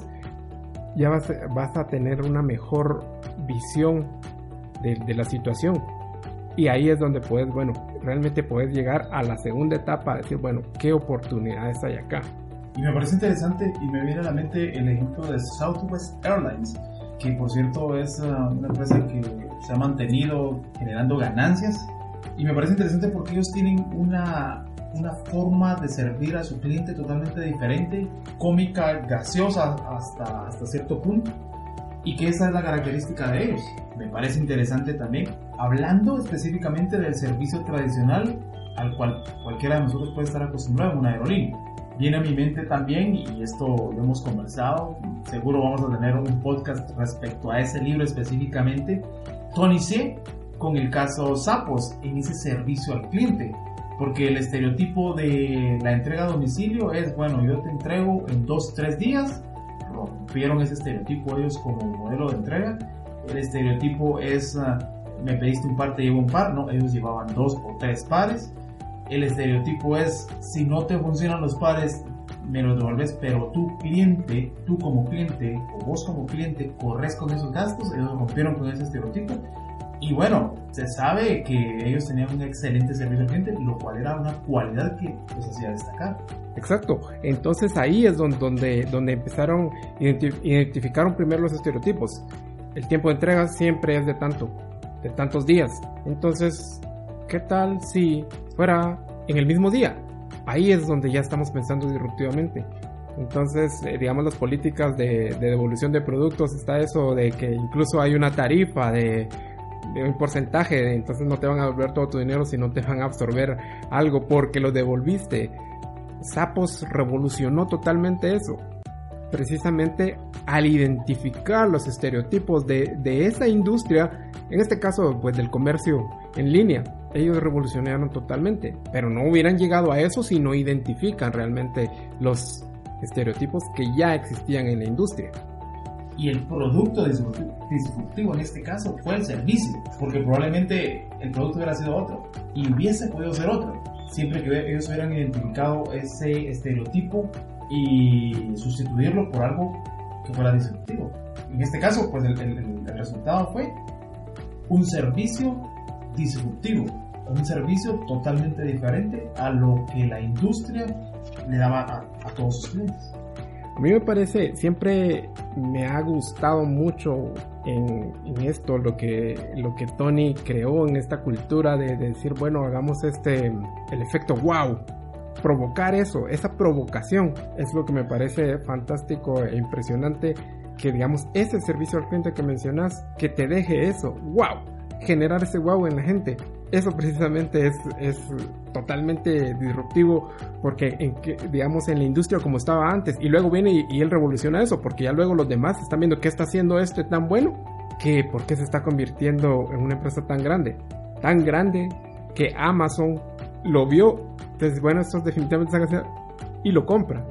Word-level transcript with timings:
ya 0.96 1.10
vas, 1.10 1.30
vas 1.54 1.76
a 1.76 1.86
tener 1.86 2.22
una 2.22 2.42
mejor 2.42 3.04
visión 3.46 4.06
de, 4.82 4.96
de 5.06 5.14
la 5.14 5.24
situación 5.24 5.82
y 6.56 6.68
ahí 6.68 6.88
es 6.88 6.98
donde 6.98 7.20
puedes, 7.20 7.52
bueno, 7.52 7.74
realmente 8.02 8.42
puedes 8.42 8.74
llegar 8.74 9.08
a 9.12 9.22
la 9.22 9.36
segunda 9.36 9.76
etapa, 9.76 10.16
decir, 10.16 10.38
bueno, 10.38 10.62
¿qué 10.78 10.92
oportunidades 10.92 11.84
hay 11.84 11.96
acá? 11.96 12.22
Y 12.76 12.80
me 12.80 12.92
parece 12.92 13.14
interesante 13.14 13.72
y 13.80 13.86
me 13.88 14.04
viene 14.04 14.20
a 14.20 14.24
la 14.24 14.32
mente 14.32 14.76
el 14.76 14.88
ejemplo 14.88 15.26
de 15.26 15.38
Southwest 15.58 16.24
Airlines, 16.24 16.74
que 17.18 17.32
por 17.32 17.50
cierto 17.50 17.96
es 17.96 18.18
uh, 18.20 18.52
una 18.52 18.68
empresa 18.68 19.06
que 19.06 19.22
se 19.66 19.72
ha 19.72 19.76
mantenido 19.76 20.62
generando 20.78 21.18
ganancias. 21.18 21.76
Y 22.36 22.44
me 22.44 22.54
parece 22.54 22.72
interesante 22.72 23.08
porque 23.08 23.32
ellos 23.32 23.50
tienen 23.52 23.86
una, 23.94 24.64
una 24.94 25.12
forma 25.12 25.76
de 25.76 25.88
servir 25.88 26.36
a 26.36 26.44
su 26.44 26.60
cliente 26.60 26.92
totalmente 26.94 27.40
diferente, 27.40 28.08
cómica, 28.38 29.00
gaseosa 29.06 29.74
hasta, 29.88 30.46
hasta 30.46 30.66
cierto 30.66 31.00
punto 31.00 31.30
y 32.04 32.14
que 32.16 32.28
esa 32.28 32.46
es 32.46 32.54
la 32.54 32.62
característica 32.62 33.30
de 33.32 33.44
ellos. 33.44 33.60
Me 33.98 34.06
parece 34.06 34.38
interesante 34.38 34.94
también, 34.94 35.28
hablando 35.58 36.18
específicamente 36.18 36.98
del 36.98 37.14
servicio 37.14 37.62
tradicional 37.64 38.38
al 38.76 38.96
cual 38.96 39.22
cualquiera 39.42 39.76
de 39.76 39.82
nosotros 39.82 40.12
puede 40.14 40.26
estar 40.26 40.42
acostumbrado 40.42 40.92
en 40.92 40.98
una 40.98 41.10
aerolínea. 41.10 41.58
Viene 41.98 42.18
a 42.18 42.20
mi 42.20 42.34
mente 42.34 42.64
también, 42.66 43.14
y 43.14 43.42
esto 43.42 43.66
lo 43.66 43.98
hemos 43.98 44.20
conversado, 44.20 44.98
seguro 45.24 45.62
vamos 45.62 45.82
a 45.82 45.96
tener 45.96 46.14
un 46.14 46.42
podcast 46.42 46.90
respecto 46.96 47.50
a 47.50 47.60
ese 47.60 47.80
libro 47.82 48.04
específicamente, 48.04 49.02
Tony 49.54 49.78
C. 49.80 50.18
con 50.58 50.76
el 50.76 50.90
caso 50.90 51.36
Sapos 51.36 51.96
en 52.02 52.18
ese 52.18 52.34
servicio 52.34 52.94
al 52.94 53.08
cliente. 53.08 53.52
Porque 53.98 54.28
el 54.28 54.36
estereotipo 54.36 55.14
de 55.14 55.78
la 55.82 55.92
entrega 55.92 56.24
a 56.24 56.26
domicilio 56.28 56.92
es, 56.92 57.16
bueno, 57.16 57.42
yo 57.44 57.60
te 57.60 57.70
entrego 57.70 58.26
en 58.28 58.44
dos, 58.44 58.74
tres 58.74 58.98
días 58.98 59.42
rompieron 59.96 60.60
ese 60.60 60.74
estereotipo 60.74 61.36
ellos 61.38 61.58
como 61.58 61.82
modelo 61.82 62.28
de 62.28 62.36
entrega. 62.36 62.78
El 63.28 63.38
estereotipo 63.38 64.20
es 64.20 64.54
uh, 64.54 64.76
me 65.24 65.34
pediste 65.34 65.66
un 65.66 65.76
par, 65.76 65.96
te 65.96 66.02
llevo 66.02 66.20
un 66.20 66.26
par, 66.26 66.54
no, 66.54 66.70
ellos 66.70 66.92
llevaban 66.92 67.34
dos 67.34 67.54
o 67.54 67.76
tres 67.78 68.04
pares. 68.04 68.52
El 69.08 69.22
estereotipo 69.22 69.96
es, 69.96 70.28
si 70.40 70.64
no 70.64 70.84
te 70.84 70.98
funcionan 70.98 71.40
los 71.40 71.54
pares, 71.56 72.04
me 72.48 72.62
los 72.62 72.76
devolves, 72.76 73.12
pero 73.20 73.46
tu 73.52 73.76
cliente, 73.78 74.52
tú 74.66 74.78
como 74.78 75.04
cliente 75.04 75.56
o 75.74 75.84
vos 75.84 76.04
como 76.04 76.26
cliente 76.26 76.72
corres 76.80 77.16
con 77.16 77.30
esos 77.30 77.52
gastos, 77.52 77.92
ellos 77.92 78.10
rompieron 78.12 78.54
con 78.54 78.68
ese 78.68 78.82
estereotipo. 78.82 79.34
Y 80.00 80.12
bueno, 80.12 80.54
se 80.72 80.86
sabe 80.88 81.42
que 81.42 81.78
ellos 81.84 82.06
tenían 82.06 82.30
un 82.34 82.42
excelente 82.42 82.94
servicio 82.94 83.22
al 83.22 83.26
cliente, 83.28 83.52
lo 83.60 83.78
cual 83.78 83.98
era 83.98 84.16
una 84.20 84.32
cualidad 84.42 84.96
que 84.96 85.14
los 85.34 85.48
hacía 85.48 85.70
destacar. 85.70 86.18
Exacto. 86.56 87.00
Entonces 87.22 87.76
ahí 87.76 88.06
es 88.06 88.16
donde, 88.16 88.84
donde, 88.90 89.12
empezaron, 89.14 89.70
identificaron 89.98 91.14
primero 91.14 91.42
los 91.42 91.52
estereotipos. 91.52 92.10
El 92.74 92.86
tiempo 92.88 93.08
de 93.08 93.14
entrega 93.14 93.48
siempre 93.48 93.96
es 93.96 94.06
de 94.06 94.14
tanto, 94.14 94.50
de 95.02 95.10
tantos 95.10 95.46
días. 95.46 95.70
Entonces, 96.04 96.80
¿qué 97.28 97.40
tal 97.40 97.80
si 97.80 98.24
fuera 98.54 98.98
en 99.28 99.38
el 99.38 99.46
mismo 99.46 99.70
día? 99.70 99.96
Ahí 100.44 100.72
es 100.72 100.86
donde 100.86 101.10
ya 101.10 101.20
estamos 101.20 101.50
pensando 101.50 101.88
disruptivamente. 101.88 102.64
Entonces, 103.18 103.72
eh, 103.86 103.96
digamos, 103.98 104.24
las 104.24 104.36
políticas 104.36 104.96
de, 104.96 105.34
devolución 105.40 105.90
de 105.90 106.00
productos, 106.02 106.54
está 106.54 106.78
eso 106.78 107.14
de 107.14 107.30
que 107.30 107.50
incluso 107.50 108.00
hay 108.00 108.14
una 108.14 108.30
tarifa 108.30 108.92
de 108.92 109.28
un 110.02 110.16
porcentaje, 110.18 110.94
entonces 110.94 111.26
no 111.26 111.38
te 111.38 111.46
van 111.46 111.60
a 111.60 111.64
devolver 111.64 111.92
todo 111.92 112.08
tu 112.08 112.18
dinero, 112.18 112.44
sino 112.44 112.70
te 112.72 112.80
van 112.80 113.00
a 113.00 113.06
absorber 113.06 113.56
algo 113.90 114.26
porque 114.26 114.60
lo 114.60 114.72
devolviste. 114.72 115.50
Sapos 116.22 116.84
revolucionó 116.90 117.66
totalmente 117.66 118.34
eso. 118.34 118.56
Precisamente 119.30 120.18
al 120.46 120.66
identificar 120.66 121.68
los 121.68 121.86
estereotipos 121.86 122.66
de, 122.66 122.96
de 122.98 123.26
esa 123.26 123.48
industria, 123.48 124.30
en 124.50 124.60
este 124.60 124.78
caso, 124.78 125.18
pues 125.20 125.36
del 125.36 125.50
comercio 125.50 126.08
en 126.36 126.52
línea, 126.52 126.84
ellos 127.14 127.38
revolucionaron 127.38 128.10
totalmente, 128.10 128.76
pero 128.92 129.10
no 129.10 129.28
hubieran 129.28 129.58
llegado 129.58 129.90
a 129.90 130.00
eso 130.00 130.22
si 130.22 130.38
no 130.38 130.54
identifican 130.54 131.32
realmente 131.32 131.90
los 132.20 132.64
estereotipos 133.02 133.62
que 133.74 133.84
ya 133.96 134.14
existían 134.14 134.66
en 134.66 134.80
la 134.80 134.84
industria. 134.84 135.30
Y 136.18 136.30
el 136.30 136.42
producto 136.44 137.04
disruptivo 137.04 138.34
en 138.34 138.40
este 138.40 138.62
caso 138.62 138.96
fue 139.02 139.16
el 139.16 139.24
servicio, 139.24 139.82
porque 140.00 140.20
probablemente 140.20 141.06
el 141.20 141.30
producto 141.30 141.58
hubiera 141.58 141.74
sido 141.74 141.94
otro 141.94 142.30
y 142.54 142.72
hubiese 142.72 143.08
podido 143.08 143.34
ser 143.34 143.48
otro, 143.48 143.82
siempre 144.10 144.42
que 144.42 144.70
ellos 144.70 144.88
hubieran 144.88 145.12
identificado 145.12 145.92
ese 145.92 146.48
estereotipo 146.48 147.30
y 147.70 148.32
sustituirlo 148.56 149.30
por 149.30 149.42
algo 149.42 149.72
que 150.24 150.32
fuera 150.32 150.52
disruptivo. 150.52 151.10
En 151.52 151.60
este 151.60 151.78
caso, 151.78 152.10
pues 152.10 152.24
el, 152.24 152.40
el 152.40 152.98
resultado 152.98 153.52
fue 153.52 153.70
un 154.68 154.84
servicio 154.86 155.54
disruptivo, 156.16 156.86
un 157.28 157.44
servicio 157.44 158.00
totalmente 158.06 158.62
diferente 158.62 159.28
a 159.36 159.50
lo 159.50 159.84
que 159.92 160.06
la 160.06 160.20
industria 160.20 160.86
le 161.48 161.56
daba 161.56 162.06
a, 162.24 162.30
todos 162.30 162.60
sus 162.62 162.70
clientes. 162.70 163.12
A 163.76 163.80
mí 163.80 163.92
me 163.92 164.00
parece, 164.00 164.56
siempre 164.56 165.28
me 165.54 165.84
ha 165.84 166.00
gustado 166.00 166.64
mucho 166.64 167.34
en, 167.66 168.14
esto 168.42 168.78
lo 168.78 168.96
que, 168.96 169.34
lo 169.54 169.74
que 169.74 169.84
Tony 169.98 170.32
creó 170.32 170.88
en 170.88 170.96
esta 170.96 171.20
cultura 171.20 171.76
de, 171.76 171.94
decir, 171.94 172.32
bueno, 172.32 172.64
hagamos 172.64 173.04
este, 173.04 173.48
el 173.48 174.02
efecto 174.02 174.34
wow, 174.34 174.78
provocar 175.42 175.94
eso, 175.94 176.26
esa 176.26 176.56
provocación, 176.56 177.34
es 177.58 177.74
lo 177.74 177.84
que 177.84 177.92
me 177.92 178.04
parece 178.04 178.58
fantástico 178.60 179.44
e 179.44 179.58
impresionante, 179.58 180.32
que 180.78 180.90
digamos, 180.90 181.26
ese 181.34 181.60
servicio 181.60 181.98
al 181.98 182.08
cliente 182.08 182.32
que 182.32 182.42
mencionas, 182.42 183.04
que 183.18 183.28
te 183.28 183.46
deje 183.46 183.88
eso, 183.88 184.12
wow, 184.12 184.64
generar 185.02 185.42
ese 185.42 185.58
wow 185.58 185.86
en 185.86 185.96
la 185.96 186.02
gente 186.02 186.38
eso 186.72 186.90
precisamente 186.90 187.66
es, 187.66 187.76
es 188.00 188.18
totalmente 188.72 189.54
disruptivo 189.54 190.30
porque 190.62 190.96
en 190.98 191.14
que, 191.16 191.36
digamos 191.50 191.88
en 191.88 191.98
la 191.98 192.04
industria 192.04 192.40
como 192.40 192.56
estaba 192.56 192.90
antes 192.90 193.16
y 193.20 193.28
luego 193.28 193.50
viene 193.50 193.86
y, 193.88 194.00
él 194.00 194.10
revoluciona 194.10 194.62
eso 194.62 194.80
porque 194.80 195.04
ya 195.04 195.12
luego 195.12 195.34
los 195.34 195.48
demás 195.48 195.80
están 195.80 196.00
viendo 196.00 196.18
qué 196.20 196.28
está 196.28 196.44
haciendo 196.44 196.78
esto 196.78 197.04
tan 197.06 197.28
bueno 197.28 197.64
que 198.02 198.24
por 198.30 198.44
qué 198.46 198.56
se 198.56 198.64
está 198.64 198.82
convirtiendo 198.82 199.66
en 199.72 199.80
una 199.80 199.94
empresa 199.94 200.22
tan 200.26 200.42
grande 200.42 200.76
tan 201.22 201.44
grande 201.44 201.88
que 202.34 202.52
Amazon 202.56 203.20
lo 203.64 203.86
vio 203.86 204.20
entonces 204.52 204.80
bueno 204.80 205.00
estos 205.00 205.24
definitivamente 205.24 205.76
están 205.76 205.84
haciendo 205.84 206.26
y 206.66 206.72
lo 206.72 206.84
compra. 206.84 207.24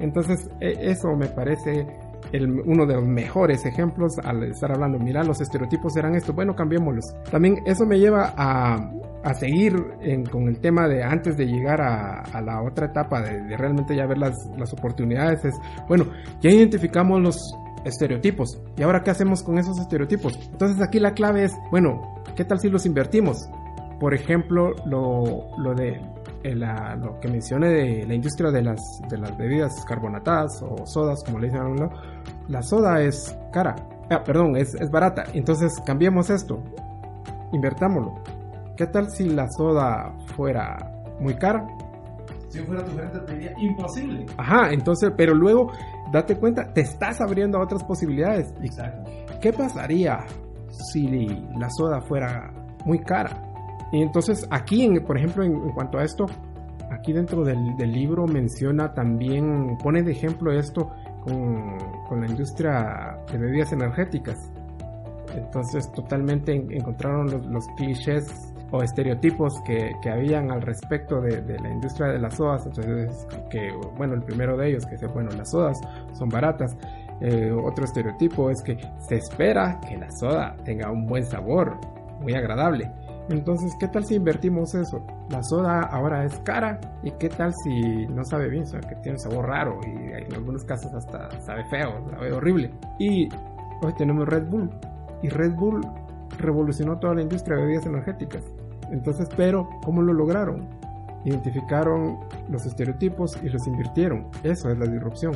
Entonces 0.00 0.50
e, 0.60 0.90
eso 0.90 1.14
me 1.14 1.28
parece 1.28 1.86
uno 2.32 2.86
de 2.86 2.94
los 2.94 3.04
mejores 3.04 3.64
ejemplos 3.66 4.18
al 4.22 4.42
estar 4.44 4.72
hablando, 4.72 4.98
mira, 4.98 5.22
los 5.24 5.40
estereotipos 5.40 5.96
eran 5.96 6.14
esto, 6.14 6.32
bueno, 6.32 6.54
cambiémoslos. 6.54 7.04
También 7.30 7.58
eso 7.66 7.86
me 7.86 7.98
lleva 7.98 8.34
a, 8.36 8.92
a 9.22 9.34
seguir 9.34 9.74
con 10.30 10.48
el 10.48 10.60
tema 10.60 10.88
de 10.88 11.02
antes 11.02 11.36
de 11.36 11.46
llegar 11.46 11.80
a, 11.80 12.40
la 12.40 12.62
otra 12.62 12.86
etapa 12.86 13.20
de, 13.22 13.56
realmente 13.56 13.94
ya 13.94 14.06
ver 14.06 14.18
las, 14.18 14.34
las 14.56 14.72
oportunidades, 14.72 15.44
es, 15.44 15.54
bueno, 15.88 16.06
ya 16.40 16.50
identificamos 16.50 17.20
los 17.20 17.36
estereotipos. 17.84 18.60
¿Y 18.76 18.82
ahora 18.82 19.02
qué 19.02 19.10
hacemos 19.10 19.42
con 19.42 19.58
esos 19.58 19.78
estereotipos? 19.78 20.38
Entonces 20.52 20.80
aquí 20.82 20.98
la 20.98 21.12
clave 21.12 21.44
es, 21.44 21.52
bueno, 21.70 22.22
¿qué 22.36 22.44
tal 22.44 22.60
si 22.60 22.68
los 22.68 22.86
invertimos? 22.86 23.48
Por 23.98 24.14
ejemplo, 24.14 24.74
lo, 24.86 25.48
lo 25.58 25.74
de 25.74 26.00
lo 26.42 27.20
que 27.20 27.28
mencioné 27.28 27.68
de 27.68 28.06
la 28.06 28.14
industria 28.14 28.50
de 28.50 28.62
las, 28.62 28.80
de 29.08 29.18
las 29.18 29.36
bebidas 29.36 29.84
carbonatadas 29.86 30.62
o 30.62 30.86
sodas, 30.86 31.22
como 31.24 31.38
le 31.38 31.48
dicen 31.48 31.62
a 31.62 31.68
uno, 31.68 31.90
la 32.48 32.62
soda 32.62 33.02
es 33.02 33.36
cara, 33.52 33.76
ah, 34.10 34.22
perdón, 34.24 34.56
es, 34.56 34.74
es 34.74 34.90
barata. 34.90 35.24
Entonces 35.34 35.80
cambiemos 35.84 36.30
esto, 36.30 36.62
invertámoslo. 37.52 38.22
¿Qué 38.76 38.86
tal 38.86 39.10
si 39.10 39.28
la 39.28 39.46
soda 39.50 40.14
fuera 40.34 40.78
muy 41.20 41.34
cara? 41.34 41.66
Si 42.48 42.58
fuera 42.60 42.84
tu 42.84 42.92
gerente 42.92 43.20
te 43.20 43.32
diría 43.34 43.52
imposible. 43.58 44.26
Ajá, 44.36 44.72
entonces, 44.72 45.12
pero 45.16 45.34
luego 45.34 45.70
date 46.10 46.36
cuenta, 46.36 46.72
te 46.72 46.80
estás 46.80 47.20
abriendo 47.20 47.58
a 47.58 47.62
otras 47.62 47.84
posibilidades. 47.84 48.52
Exacto. 48.62 49.10
¿Qué 49.40 49.52
pasaría 49.52 50.24
si 50.70 51.06
la 51.58 51.68
soda 51.70 52.00
fuera 52.00 52.50
muy 52.84 52.98
cara? 53.00 53.49
Y 53.92 54.02
entonces 54.02 54.46
aquí, 54.50 54.84
en, 54.84 55.02
por 55.04 55.16
ejemplo, 55.16 55.44
en, 55.44 55.70
cuanto 55.72 55.98
a 55.98 56.04
esto, 56.04 56.26
aquí 56.90 57.12
dentro 57.12 57.44
del, 57.44 57.76
libro 57.92 58.26
menciona 58.26 58.92
también, 58.92 59.76
pone 59.82 60.02
de 60.02 60.12
ejemplo 60.12 60.52
esto 60.52 60.90
con, 61.22 61.76
con 62.08 62.20
la 62.20 62.26
industria 62.26 63.18
de 63.30 63.38
bebidas 63.38 63.72
energéticas. 63.72 64.50
Entonces 65.34 65.90
totalmente 65.92 66.52
encontraron 66.52 67.52
los, 67.52 67.66
clichés 67.76 68.52
o 68.72 68.82
estereotipos 68.82 69.60
que, 69.62 69.92
que, 70.02 70.10
habían 70.10 70.50
al 70.50 70.62
respecto 70.62 71.20
de, 71.20 71.58
la 71.58 71.70
industria 71.70 72.08
de 72.12 72.18
las 72.18 72.36
sodas. 72.36 72.66
Entonces, 72.66 73.26
que 73.50 73.72
bueno, 73.96 74.14
el 74.14 74.22
primero 74.22 74.56
de 74.56 74.70
ellos, 74.70 74.86
que 74.86 74.94
es 74.94 75.12
bueno, 75.12 75.30
las 75.36 75.50
sodas 75.50 75.80
son 76.12 76.28
baratas. 76.28 76.76
Eh, 77.20 77.52
otro 77.52 77.84
estereotipo 77.84 78.50
es 78.50 78.62
que 78.62 78.78
se 78.98 79.16
espera 79.16 79.78
que 79.86 79.96
la 79.96 80.10
soda 80.10 80.56
tenga 80.64 80.90
un 80.90 81.06
buen 81.06 81.24
sabor, 81.24 81.78
muy 82.20 82.34
agradable. 82.34 82.90
Entonces, 83.30 83.76
¿qué 83.78 83.86
tal 83.86 84.04
si 84.04 84.16
invertimos 84.16 84.74
eso? 84.74 85.06
La 85.30 85.40
soda 85.44 85.82
ahora 85.82 86.24
es 86.24 86.36
cara 86.40 86.80
y 87.04 87.12
qué 87.12 87.28
tal 87.28 87.54
si 87.62 88.06
no 88.08 88.24
sabe 88.24 88.48
bien, 88.48 88.64
o 88.64 88.66
sea, 88.66 88.80
que 88.80 88.96
tiene 88.96 89.12
un 89.12 89.18
sabor 89.20 89.46
raro 89.46 89.78
y 89.86 90.24
en 90.24 90.34
algunos 90.34 90.64
casos 90.64 90.92
hasta 90.92 91.30
sabe 91.40 91.64
feo, 91.70 92.04
sabe 92.10 92.32
horrible. 92.32 92.72
Y 92.98 93.28
hoy 93.82 93.92
tenemos 93.96 94.28
Red 94.28 94.48
Bull 94.48 94.68
y 95.22 95.28
Red 95.28 95.54
Bull 95.54 95.80
revolucionó 96.38 96.98
toda 96.98 97.14
la 97.14 97.22
industria 97.22 97.56
de 97.56 97.62
bebidas 97.62 97.86
energéticas. 97.86 98.42
Entonces, 98.90 99.28
pero 99.36 99.68
¿cómo 99.84 100.02
lo 100.02 100.12
lograron? 100.12 100.66
Identificaron 101.24 102.18
los 102.48 102.66
estereotipos 102.66 103.38
y 103.44 103.48
los 103.48 103.64
invirtieron. 103.68 104.26
Eso 104.42 104.70
es 104.70 104.78
la 104.78 104.86
disrupción. 104.86 105.34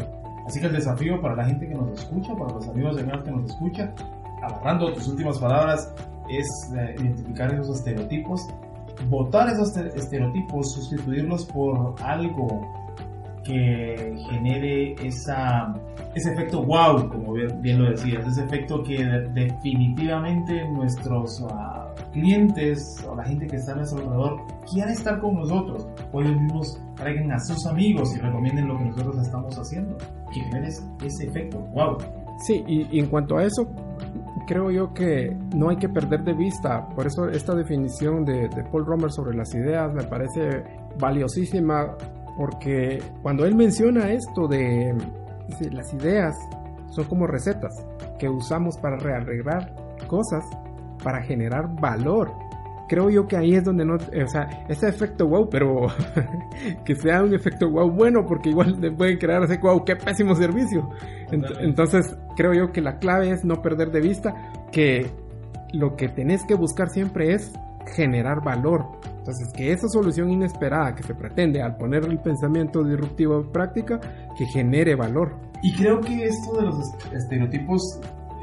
Así 0.49 0.61
que 0.61 0.66
el 0.66 0.72
desafío 0.72 1.20
para 1.20 1.36
la 1.36 1.45
gente 1.45 1.68
que 1.68 1.74
nos 1.74 1.92
escucha, 1.92 2.34
para 2.34 2.55
los 2.55 2.66
amigos 2.66 2.97
de 2.97 3.05
que 3.05 3.30
nos 3.30 3.51
escucha, 3.51 3.95
agarrando 4.42 4.92
tus 4.92 5.07
últimas 5.07 5.38
palabras, 5.38 5.95
es 6.29 6.47
eh, 6.77 6.95
identificar 6.99 7.53
esos 7.55 7.79
estereotipos, 7.79 8.47
votar 9.09 9.49
esos 9.49 9.77
estereotipos, 9.77 10.72
sustituirlos 10.72 11.45
por 11.47 11.95
algo 12.03 12.61
que 13.45 14.16
genere 14.31 14.95
esa, 15.07 15.75
ese 16.14 16.33
efecto 16.33 16.62
wow, 16.62 17.09
como 17.09 17.35
bien, 17.35 17.83
lo 17.83 17.91
decías, 17.91 18.27
ese 18.27 18.43
efecto 18.43 18.83
que 18.83 19.05
definitivamente 19.35 20.66
nuestros 20.70 21.45
ah, 21.51 21.93
clientes 22.12 22.83
o 23.07 23.14
la 23.14 23.25
gente 23.25 23.47
que 23.47 23.57
está 23.57 23.72
a 23.72 23.77
nuestro 23.77 23.99
alrededor 24.01 24.41
quiera 24.72 24.91
estar 24.91 25.20
con 25.20 25.35
nosotros, 25.35 25.87
o 26.12 26.22
ellos 26.22 26.41
mismos 26.41 26.81
traigan 26.97 27.31
a 27.33 27.39
sus 27.41 27.66
amigos 27.66 28.16
y 28.16 28.20
recomienden 28.20 28.66
lo 28.66 28.79
que 28.79 28.85
nosotros 28.87 29.18
estamos 29.18 29.55
haciendo, 29.57 29.97
que 30.33 30.41
genere 30.41 30.68
ese 30.68 31.27
efecto 31.27 31.59
wow. 31.75 31.99
Sí, 32.47 32.64
y 32.66 32.99
en 32.99 33.07
cuanto 33.07 33.37
a 33.37 33.45
eso, 33.45 33.68
creo 34.47 34.70
yo 34.70 34.92
que 34.92 35.36
no 35.55 35.70
hay 35.70 35.76
que 35.76 35.88
perder 35.88 36.24
de 36.24 36.34
vista. 36.34 36.88
Por 36.88 37.07
eso 37.07 37.28
esta 37.28 37.55
definición 37.55 38.24
de, 38.24 38.49
Paul 38.70 38.86
Romer 38.86 39.11
sobre 39.11 39.36
las 39.36 39.55
ideas 39.55 39.92
me 39.92 40.05
parece 40.05 40.64
valiosísima 40.99 41.97
porque 42.36 43.03
cuando 43.22 43.45
él 43.45 43.55
menciona 43.55 44.11
esto 44.12 44.49
de 44.49 44.95
las 45.70 45.92
ideas 45.95 46.34
son 46.90 47.05
como 47.05 47.26
recetas 47.26 47.72
que 48.18 48.28
usamos 48.28 48.76
para 48.78 48.97
rearreglar 48.97 49.74
cosas, 50.07 50.45
para 51.03 51.22
generar 51.22 51.68
valor. 51.80 52.32
Creo 52.89 53.11
yo 53.11 53.26
que 53.26 53.37
ahí 53.37 53.55
es 53.55 53.64
donde 53.64 53.85
no, 53.85 53.95
o 53.95 54.28
sea, 54.28 54.66
ese 54.68 54.89
efecto 54.89 55.26
wow, 55.26 55.49
pero 55.49 55.87
que 56.85 56.95
sea 56.95 57.22
un 57.22 57.35
efecto 57.35 57.70
wow 57.70 57.91
bueno, 57.91 58.26
porque 58.26 58.51
igual 58.51 58.80
le 58.80 58.91
pueden 58.91 59.18
crear 59.18 59.43
ese 59.43 59.59
wow, 59.59 59.85
qué 59.85 59.97
pésimo 59.97 60.35
servicio. 60.35 60.91
Entonces, 61.30 62.16
creo 62.37 62.53
yo 62.53 62.72
que 62.72 62.80
la 62.80 62.99
clave 62.99 63.30
es 63.30 63.45
no 63.45 63.62
perder 63.62 63.91
de 63.91 64.01
vista 64.01 64.35
que 64.70 65.11
lo 65.72 65.97
que 65.97 66.09
tenés 66.09 66.45
que 66.45 66.55
buscar 66.55 66.89
siempre 66.91 67.32
es 67.32 67.53
generar 67.95 68.43
valor. 68.43 68.87
Entonces, 69.18 69.53
que 69.55 69.72
esa 69.72 69.89
solución 69.89 70.30
inesperada 70.30 70.95
que 70.95 71.03
se 71.03 71.14
pretende 71.14 71.62
al 71.62 71.76
poner 71.76 72.05
el 72.05 72.18
pensamiento 72.18 72.85
disruptivo 72.85 73.41
en 73.41 73.51
práctica, 73.51 73.99
que 74.37 74.45
genere 74.47 74.95
valor. 74.95 75.37
Y 75.62 75.72
creo 75.74 76.01
que 76.01 76.24
esto 76.24 76.59
de 76.59 76.62
los 76.66 76.76
estereotipos 77.11 78.01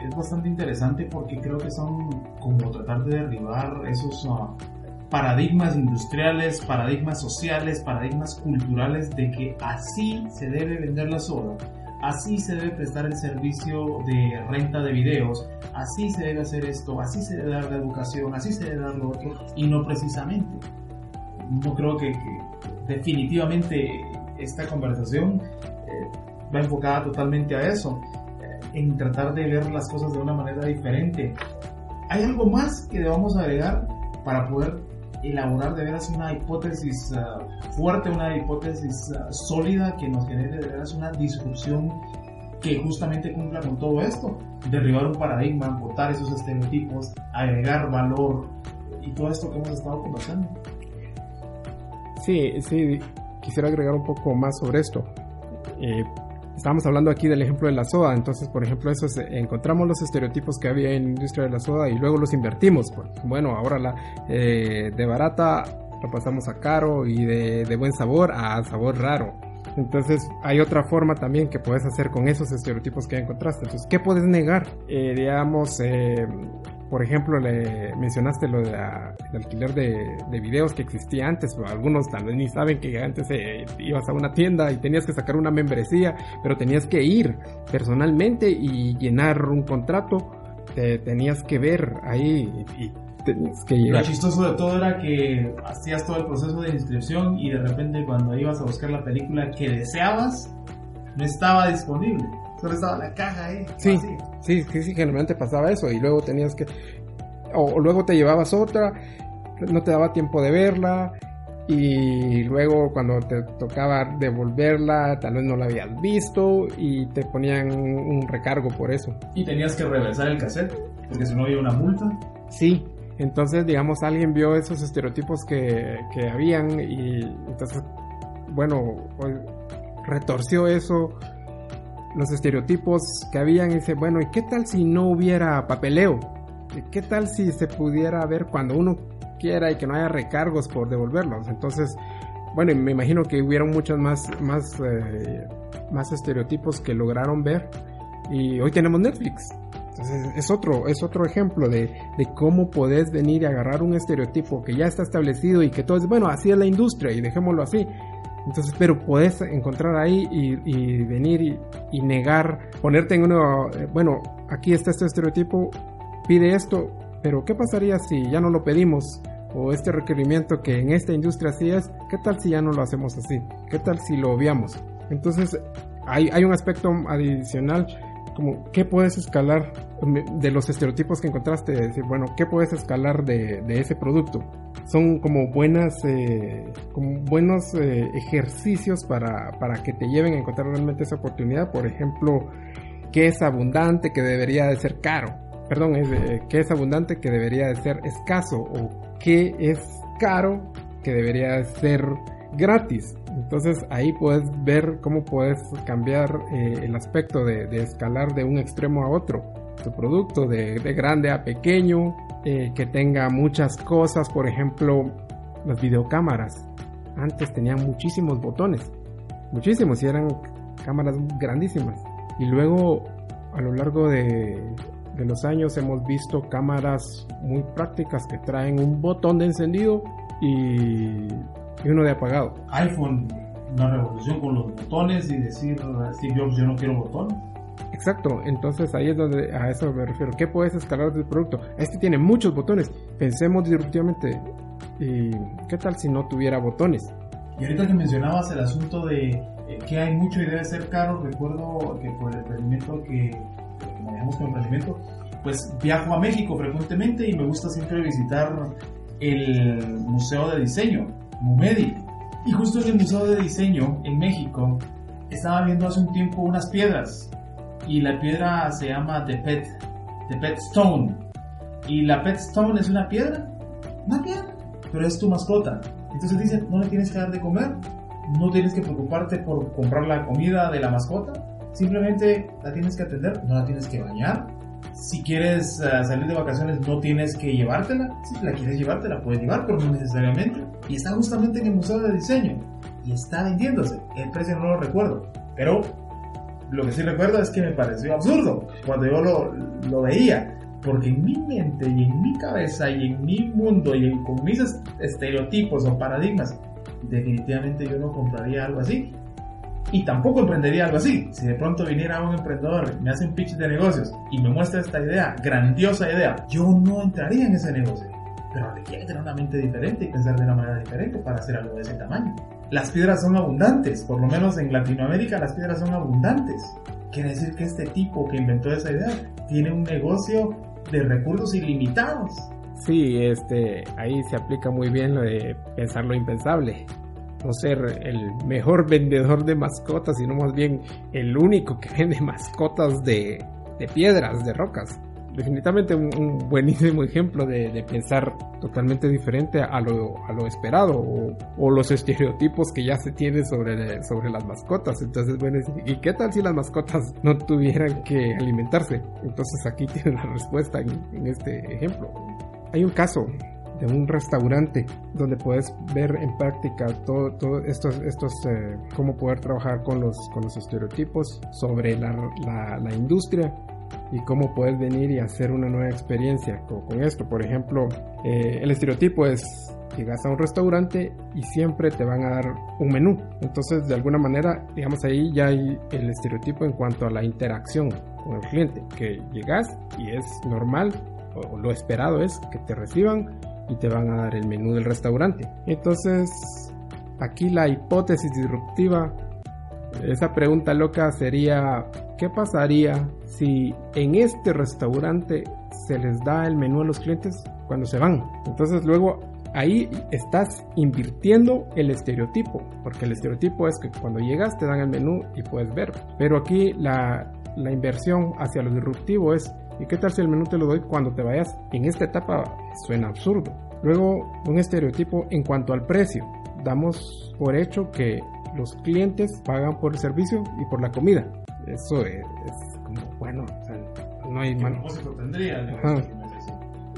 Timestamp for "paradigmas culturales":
7.81-9.09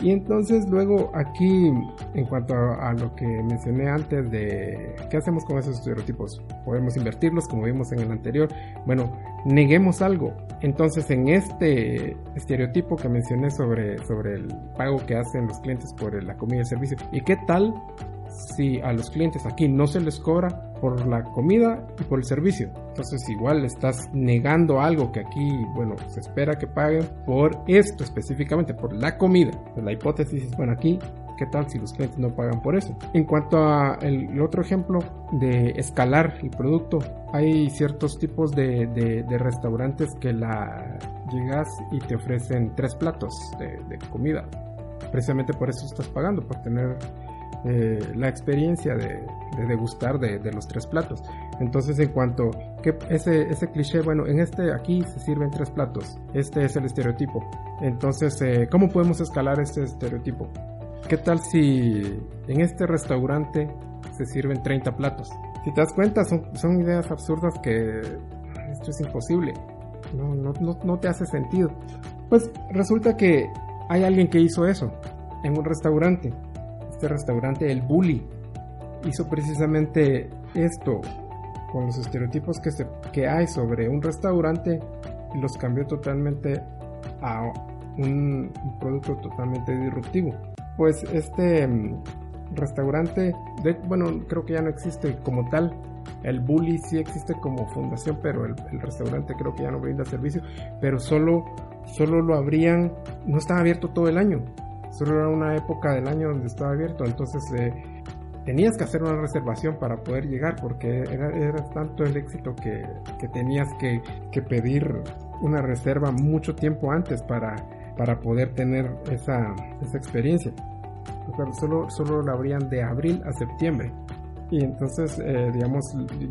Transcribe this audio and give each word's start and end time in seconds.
y 0.04 0.12
entonces 0.12 0.68
luego 0.70 1.12
aquí, 1.14 1.72
en 2.14 2.26
cuanto 2.26 2.54
a, 2.54 2.90
a, 2.90 2.94
lo 2.94 3.16
que 3.16 3.26
mencioné 3.26 3.90
antes 3.90 4.30
de 4.32 4.96
qué 5.10 5.16
hacemos 5.16 5.46
con 5.46 5.60
esos 5.60 5.78
estereotipos, 5.78 6.42
podemos 6.66 6.98
invertirlos 6.98 7.48
como 7.48 7.64
vimos 7.64 7.90
en 7.94 8.00
el 8.00 8.12
anterior. 8.12 8.50
Bueno, 8.86 9.10
neguemos 9.46 10.02
algo. 10.02 10.34
Entonces 10.62 11.10
en 11.10 11.28
este 11.28 12.16
estereotipo 12.36 12.96
que 12.96 13.10
mencioné 13.10 13.50
sobre, 13.50 13.98
sobre 14.06 14.36
el 14.36 14.48
pago 14.78 14.98
que 15.06 15.16
hacen 15.16 15.48
los 15.48 15.60
clientes 15.60 15.94
por 15.94 16.22
la 16.24 16.36
comida 16.36 16.58
y 16.58 16.60
el 16.60 16.66
servicio, 16.66 16.98
¿y 17.12 17.22
qué 17.22 17.38
tal 17.48 17.74
si 18.56 18.80
a 18.82 18.94
los 18.94 19.10
clientes 19.10 19.46
aquí 19.46 19.68
no 19.68 19.88
se 19.88 20.00
les 20.00 20.20
cobra 20.20 20.74
por 20.82 21.08
la 21.08 21.24
comida 21.24 21.88
y 22.00 22.04
por 22.04 22.20
el 22.20 22.26
servicio. 22.26 22.70
Entonces 22.90 23.22
igual 23.30 23.64
estás 23.64 24.10
negando 24.14 24.82
algo 24.82 25.12
que 25.12 25.22
aquí, 25.22 25.50
bueno, 25.76 25.96
se 26.08 26.20
espera 26.20 26.58
que 26.58 26.68
paguen 26.68 27.08
por 27.26 27.64
esto 27.68 28.04
específicamente, 28.04 28.74
por 28.74 28.94
la 28.94 29.18
comida. 29.18 29.52
La 29.82 29.92
hipótesis 29.92 30.44
es, 30.44 30.58
bueno, 30.58 30.74
aquí, 30.74 31.00
¿qué 31.44 31.50
tal 31.52 31.70
si 31.70 31.78
los 31.78 31.92
clientes 31.92 32.18
no 32.18 32.30
pagan 32.30 32.62
por 32.62 32.76
eso? 32.76 32.96
En 33.14 33.26
cuanto 33.26 33.58
a 33.58 33.98
el, 34.02 34.40
otro 34.42 34.62
ejemplo 34.62 35.00
de 35.34 35.74
escalar 35.76 36.38
el 36.42 36.50
producto, 36.50 37.00
hay 37.34 37.70
ciertos 37.70 38.18
tipos 38.18 38.52
de, 38.52 39.26
restaurantes 39.40 40.16
que 40.22 40.32
la 40.32 40.98
llegas 41.32 41.68
y 41.92 42.00
te 42.00 42.16
ofrecen 42.16 42.74
tres 42.76 42.96
platos 42.96 43.34
de, 43.60 44.00
comida. 44.10 44.46
Precisamente 45.12 45.54
por 45.54 45.70
eso 45.70 45.86
estás 45.86 46.08
pagando, 46.08 46.48
por 46.48 46.62
tener 46.62 46.98
eh, 47.66 48.00
la 48.16 48.30
experiencia 48.30 48.96
de, 48.96 49.22
de 49.58 49.66
degustar 49.68 50.20
de, 50.20 50.52
los 50.52 50.66
tres 50.68 50.88
platos. 50.88 51.22
Entonces, 51.60 52.00
en 52.00 52.10
cuanto 52.10 52.52
que 52.82 52.98
ese, 53.10 53.44
ese 53.50 53.70
cliché, 53.70 54.02
bueno, 54.02 54.26
en 54.28 54.40
este 54.40 54.74
aquí 54.74 55.04
se 55.04 55.20
sirven 55.20 55.52
tres 55.52 55.70
platos. 55.70 56.18
Este 56.34 56.64
es 56.64 56.76
el 56.78 56.86
estereotipo. 56.86 57.44
Entonces, 57.82 58.42
eh, 58.42 58.68
¿cómo 58.72 58.90
podemos 58.90 59.20
escalar 59.20 59.60
este 59.60 59.84
estereotipo? 59.84 60.48
¿Qué 61.08 61.18
tal 61.18 61.40
si 61.40 62.02
en 62.48 62.62
este 62.62 62.88
restaurante 62.88 63.70
se 64.18 64.26
sirven 64.26 64.64
30 64.64 64.96
platos? 64.96 65.30
Si 65.64 65.74
te 65.74 65.82
das 65.82 65.94
cuenta, 65.94 66.24
son, 66.24 66.82
ideas 66.82 67.10
absurdas 67.12 67.54
que 67.62 68.00
esto 68.00 68.90
es 68.90 69.02
imposible. 69.02 69.54
No, 70.16 70.36
no, 70.36 70.54
no, 70.60 70.78
no 70.84 71.00
te 71.00 71.08
hace 71.08 71.26
sentido. 71.26 71.70
Pues 72.30 72.50
resulta 72.72 73.16
que 73.16 73.46
hay 73.90 74.04
alguien 74.04 74.30
que 74.30 74.40
hizo 74.40 74.66
eso 74.66 74.92
en 75.44 75.58
un 75.58 75.66
restaurante 75.66 76.32
este 77.04 77.08
restaurante, 77.16 77.70
el 77.70 77.82
Bully, 77.82 78.26
hizo 79.06 79.28
precisamente 79.28 80.30
esto 80.54 81.02
con 81.70 81.88
los 81.88 81.98
estereotipos 81.98 82.62
que, 82.62 82.72
se, 82.72 82.88
que 83.12 83.28
hay 83.28 83.46
sobre 83.48 83.90
un 83.90 84.02
restaurante 84.02 84.80
y 85.36 85.42
los 85.42 85.58
cambió 85.58 85.86
totalmente 85.86 86.62
a 87.22 87.52
un, 87.98 88.54
producto 88.80 89.18
totalmente 89.18 89.76
disruptivo. 89.76 90.32
Pues 90.78 91.04
este 91.12 91.68
mm, 91.68 92.04
restaurante, 92.56 93.34
de, 93.64 93.74
bueno, 93.88 94.26
creo 94.28 94.46
que 94.46 94.54
ya 94.54 94.62
no 94.62 94.70
existe 94.70 95.18
como 95.24 95.50
tal. 95.50 95.76
El 96.24 96.40
Bully 96.40 96.78
sí 96.80 96.98
existe 96.98 97.34
como 97.42 97.68
fundación, 97.74 98.20
pero 98.22 98.46
el, 98.46 98.56
restaurante 98.80 99.34
creo 99.38 99.54
que 99.54 99.64
ya 99.64 99.72
no 99.72 99.80
brinda 99.80 100.06
servicio. 100.06 100.42
Pero 100.82 101.00
solo, 101.00 101.46
solo 101.86 102.22
lo 102.22 102.36
abrían, 102.36 102.94
no 103.26 103.38
estaba 103.38 103.60
abierto 103.62 103.90
todo 103.90 104.08
el 104.08 104.18
año 104.18 104.44
solo 104.94 105.20
era 105.20 105.30
una 105.30 105.56
época 105.56 105.94
del 105.94 106.08
año 106.08 106.30
donde 106.30 106.48
estaba 106.48 106.72
abierto, 106.72 107.04
entonces 107.06 107.44
eh, 107.58 107.74
tenías 108.46 108.78
que 108.78 108.84
hacer 108.84 109.02
una 109.02 109.20
reservación 109.20 109.78
para 109.80 109.98
poder 109.98 110.28
llegar 110.28 110.56
porque 110.62 111.04
era, 111.10 111.30
era 111.36 111.64
tanto 111.74 112.04
el 112.04 112.16
éxito 112.16 112.56
que, 112.56 112.84
que 113.20 113.28
tenías 113.30 113.68
que, 113.80 114.02
que, 114.32 114.42
pedir 114.42 114.86
una 115.42 115.62
reserva 115.62 116.12
mucho 116.12 116.56
tiempo 116.56 116.92
antes 116.92 117.24
para, 117.24 117.56
para 117.98 118.20
poder 118.20 118.54
tener 118.54 118.92
esa, 119.12 119.54
esa 119.82 119.98
experiencia. 119.98 120.52
Solo, 121.60 121.90
solo 121.90 122.22
la 122.22 122.34
abrían 122.34 122.70
de 122.70 122.84
abril 122.84 123.22
a 123.26 123.32
septiembre. 123.34 123.92
Y 124.52 124.64
entonces, 124.64 125.20
eh, 125.20 125.50
digamos, 125.54 125.84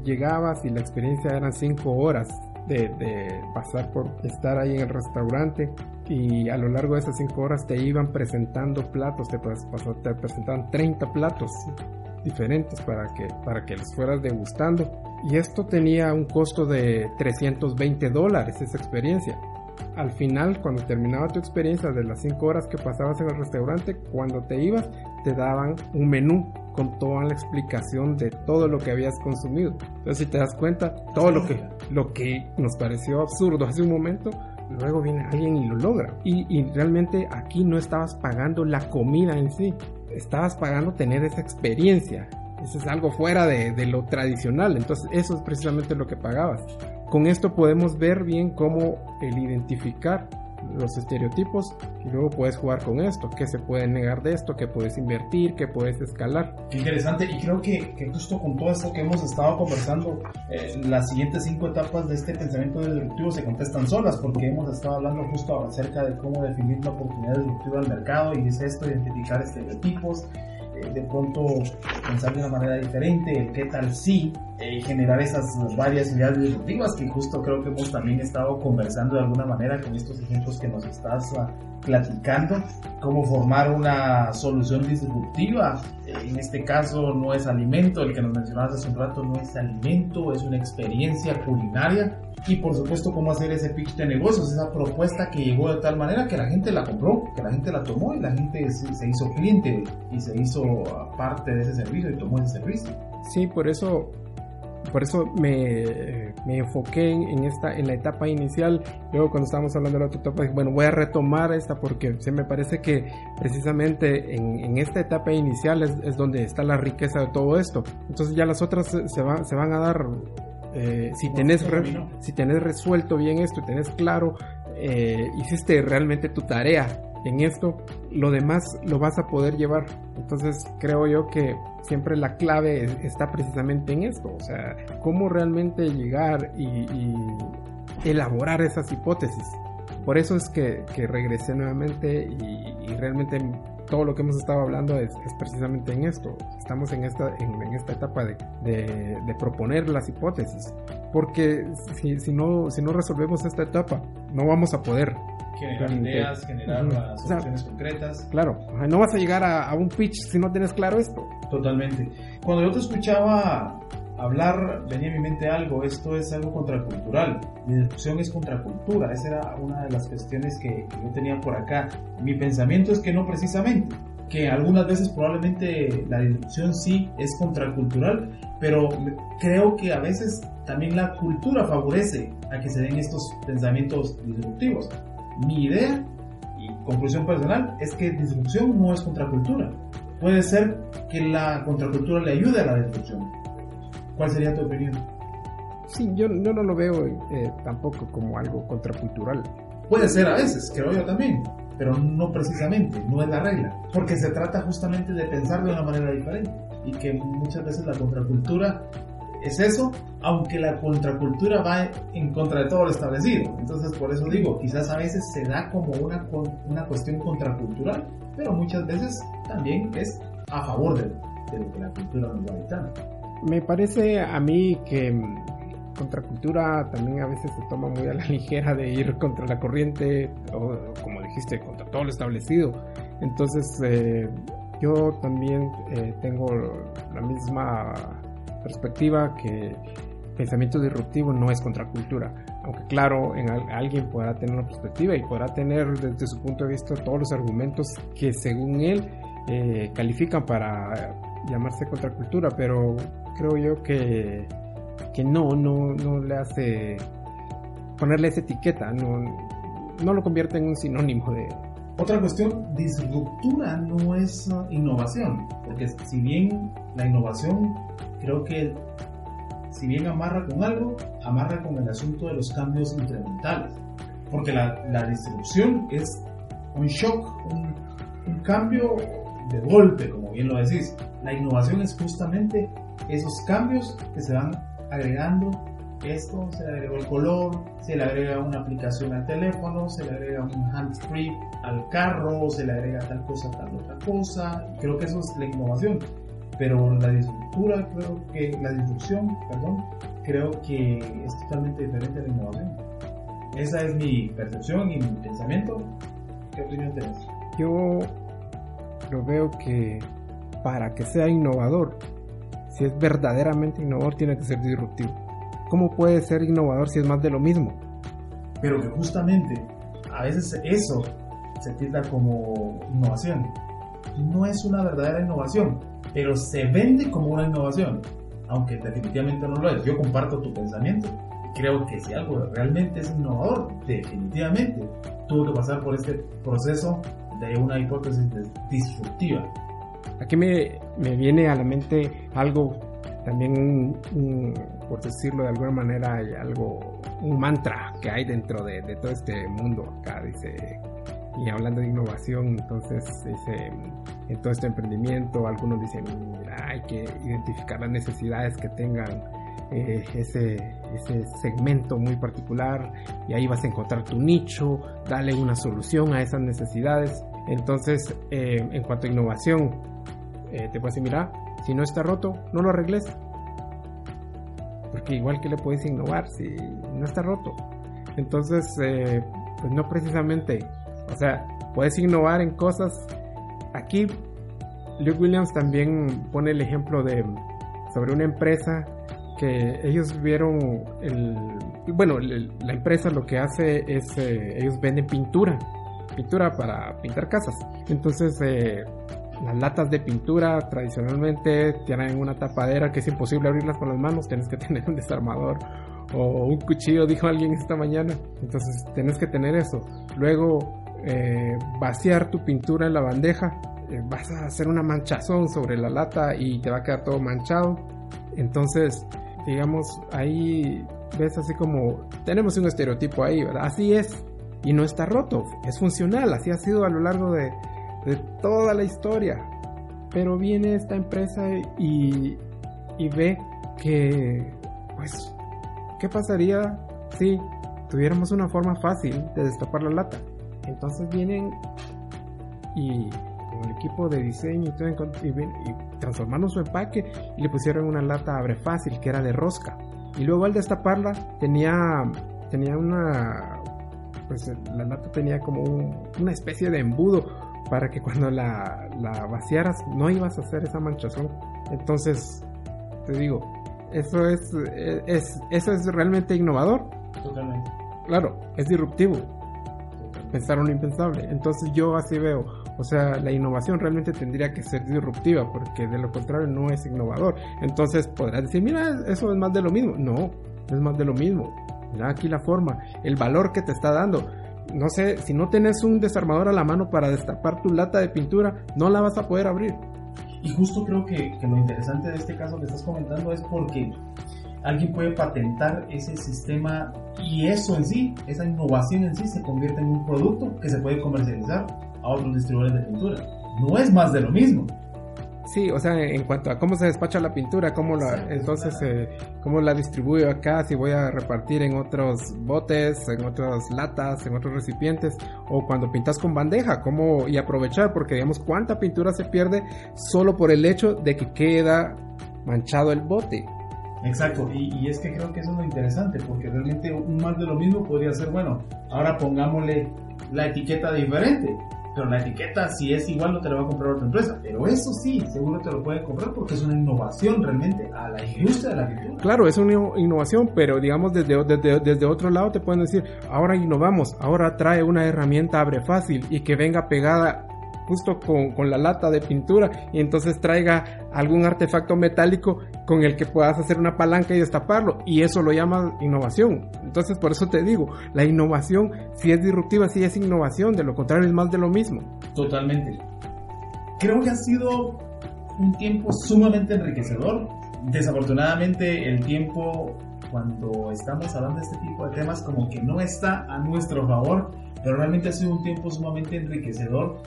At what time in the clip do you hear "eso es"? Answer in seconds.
42.63-42.87, 45.13-45.43, 140.19-140.49, 295.05-295.33, 463.93-464.41, 465.51-465.87, 479.07-479.39, 525.41-525.57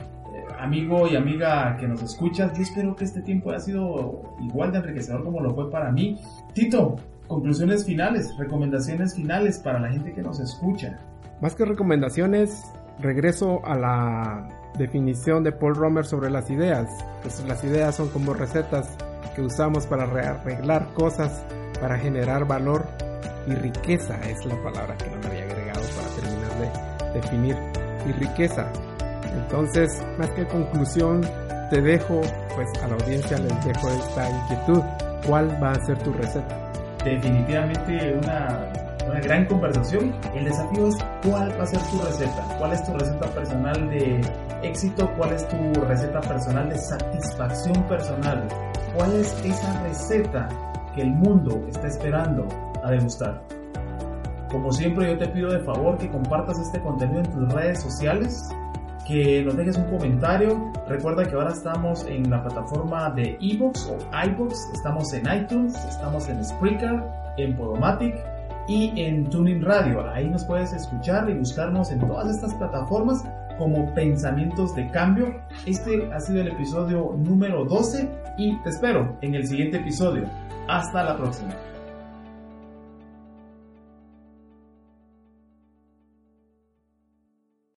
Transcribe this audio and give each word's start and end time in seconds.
amigo 0.66 1.08
y 1.08 1.16
amiga 1.16 1.78
que 1.78 1.88
nos 1.88 2.02
escuchas, 2.02 2.52
yo 2.58 2.64
espero 2.64 2.96
que 2.96 3.06
este 3.06 3.22
tiempo 3.22 3.52
haya 3.52 3.60
sido 3.60 4.36
igual 4.42 4.72
de 4.72 4.80
enriquecedor 4.80 5.24
como 5.24 5.40
lo 5.42 5.54
fue 5.54 5.70
para 5.72 5.92
mí. 5.92 6.20
Tito, 6.54 6.96
conclusiones 7.28 7.86
finales, 7.86 8.36
recomendaciones 8.38 9.16
finales 9.16 9.60
para 9.60 9.80
la 9.80 9.90
gente 9.90 10.14
que 10.14 10.22
nos 10.22 10.40
escucha. 10.40 11.00
Más 11.42 11.56
que 11.56 11.66
recomendaciones, 11.66 12.64
regreso 13.00 13.66
a 13.66 13.76
la 13.76 14.50
definición 14.78 15.44
de 15.44 15.52
Paul 15.52 15.76
Romer 15.76 16.06
sobre 16.06 16.30
las 16.30 16.50
ideas. 16.50 16.90
Pues 17.22 17.44
las 17.48 17.64
ideas 17.64 17.96
son 17.96 18.10
como 18.10 18.34
recetas 18.34 18.90
que 19.36 19.42
usamos 19.42 19.86
para 19.86 20.04
arreglar 20.04 20.94
cosas, 20.94 21.46
para 21.80 21.98
generar 21.98 22.48
valor 22.48 22.86
y 23.48 23.54
riqueza 23.54 24.20
es 24.28 24.44
la 24.46 24.56
palabra 24.64 24.96
que 24.98 25.10
nos 25.16 25.26
había 25.26 25.44
agregado 25.44 25.82
para 25.96 26.08
terminar 26.16 27.12
de 27.12 27.20
definir 27.20 27.56
y 28.08 28.12
riqueza. 28.14 28.72
Entonces, 29.36 30.02
más 30.18 30.30
que 30.32 30.46
conclusión, 30.48 31.22
te 31.70 31.82
dejo, 31.82 32.22
pues 32.56 32.70
a 32.84 32.88
la 32.88 32.96
audiencia 32.96 33.38
les 33.38 33.66
dejo 33.66 33.90
esta 33.90 34.30
inquietud. 34.30 34.82
¿Cuál 35.28 35.62
va 35.62 35.72
a 35.72 35.86
ser 35.86 35.98
tu 36.00 36.14
receta? 36.14 36.72
Definitivamente 37.04 38.18
una, 38.24 38.72
una 39.08 39.20
gran 39.20 39.46
conversación. 39.46 40.14
El 40.36 40.46
desafío 40.46 40.88
es 40.88 40.96
cuál 41.24 41.52
va 41.60 41.64
a 41.64 41.68
ser 41.68 41.80
tu 41.82 42.00
receta. 42.00 42.44
¿Cuál 42.58 42.74
es 42.74 42.84
tu 42.84 42.94
receta 42.94 43.28
personal 43.30 43.90
de 43.90 44.22
éxito? 44.64 45.12
¿Cuál 45.18 45.34
es 45.34 45.48
tu 45.48 45.82
receta 45.82 46.22
personal 46.22 46.70
de 46.70 46.78
satisfacción 46.78 47.84
personal? 47.88 48.48
¿Cuál 48.96 49.14
es 49.16 49.34
esa 49.44 49.84
receta 49.84 50.48
que 50.94 51.02
el 51.02 51.12
mundo 51.12 51.66
está 51.68 51.88
esperando 51.88 52.48
a 52.84 52.92
degustar? 52.92 53.42
Como 54.50 54.72
siempre 54.72 55.12
yo 55.12 55.18
te 55.18 55.28
pido 55.28 55.52
de 55.52 55.60
favor 55.66 55.98
que 55.98 56.10
compartas 56.10 56.58
este 56.60 56.80
contenido 56.82 57.20
en 57.20 57.32
tus 57.32 57.52
redes 57.52 57.82
sociales, 57.82 58.42
que 59.08 59.44
nos 59.44 59.56
dejes 59.56 59.78
un 59.78 59.86
comentario. 59.86 60.72
Recuerda 60.88 61.26
que 61.26 61.36
ahora 61.36 61.52
estamos 61.52 62.06
en 62.06 62.30
la 62.30 62.44
plataforma 62.44 63.10
de 63.12 63.38
iBox 63.40 63.88
o 63.88 63.98
iBox, 64.28 64.72
estamos 64.74 65.14
en 65.14 65.24
iTunes, 65.32 65.76
estamos 65.86 66.28
en 66.28 66.44
Spreaker, 66.44 67.04
en 67.38 67.56
Podomatic 67.56 68.16
y 68.68 68.92
en 69.00 69.30
Tuning 69.30 69.64
Radio. 69.64 70.10
Ahí 70.10 70.28
nos 70.28 70.44
puedes 70.46 70.74
escuchar 70.74 71.30
y 71.30 71.34
buscarnos 71.34 71.92
en 71.92 72.00
todas 72.00 72.30
estas 72.30 72.54
plataformas 72.56 73.24
como 73.58 73.94
Pensamientos 73.94 74.76
de 74.76 74.90
Cambio. 74.90 75.40
Este 75.66 76.12
ha 76.12 76.20
sido 76.20 76.42
el 76.42 76.50
episodio 76.50 77.14
número 77.18 77.66
12 77.66 78.10
y 78.38 78.58
te 78.62 78.70
espero 78.70 79.16
en 79.22 79.36
el 79.36 79.48
siguiente 79.48 79.78
episodio. 79.78 80.24
Hasta 80.68 81.04
la 81.04 81.16
próxima. 81.16 81.54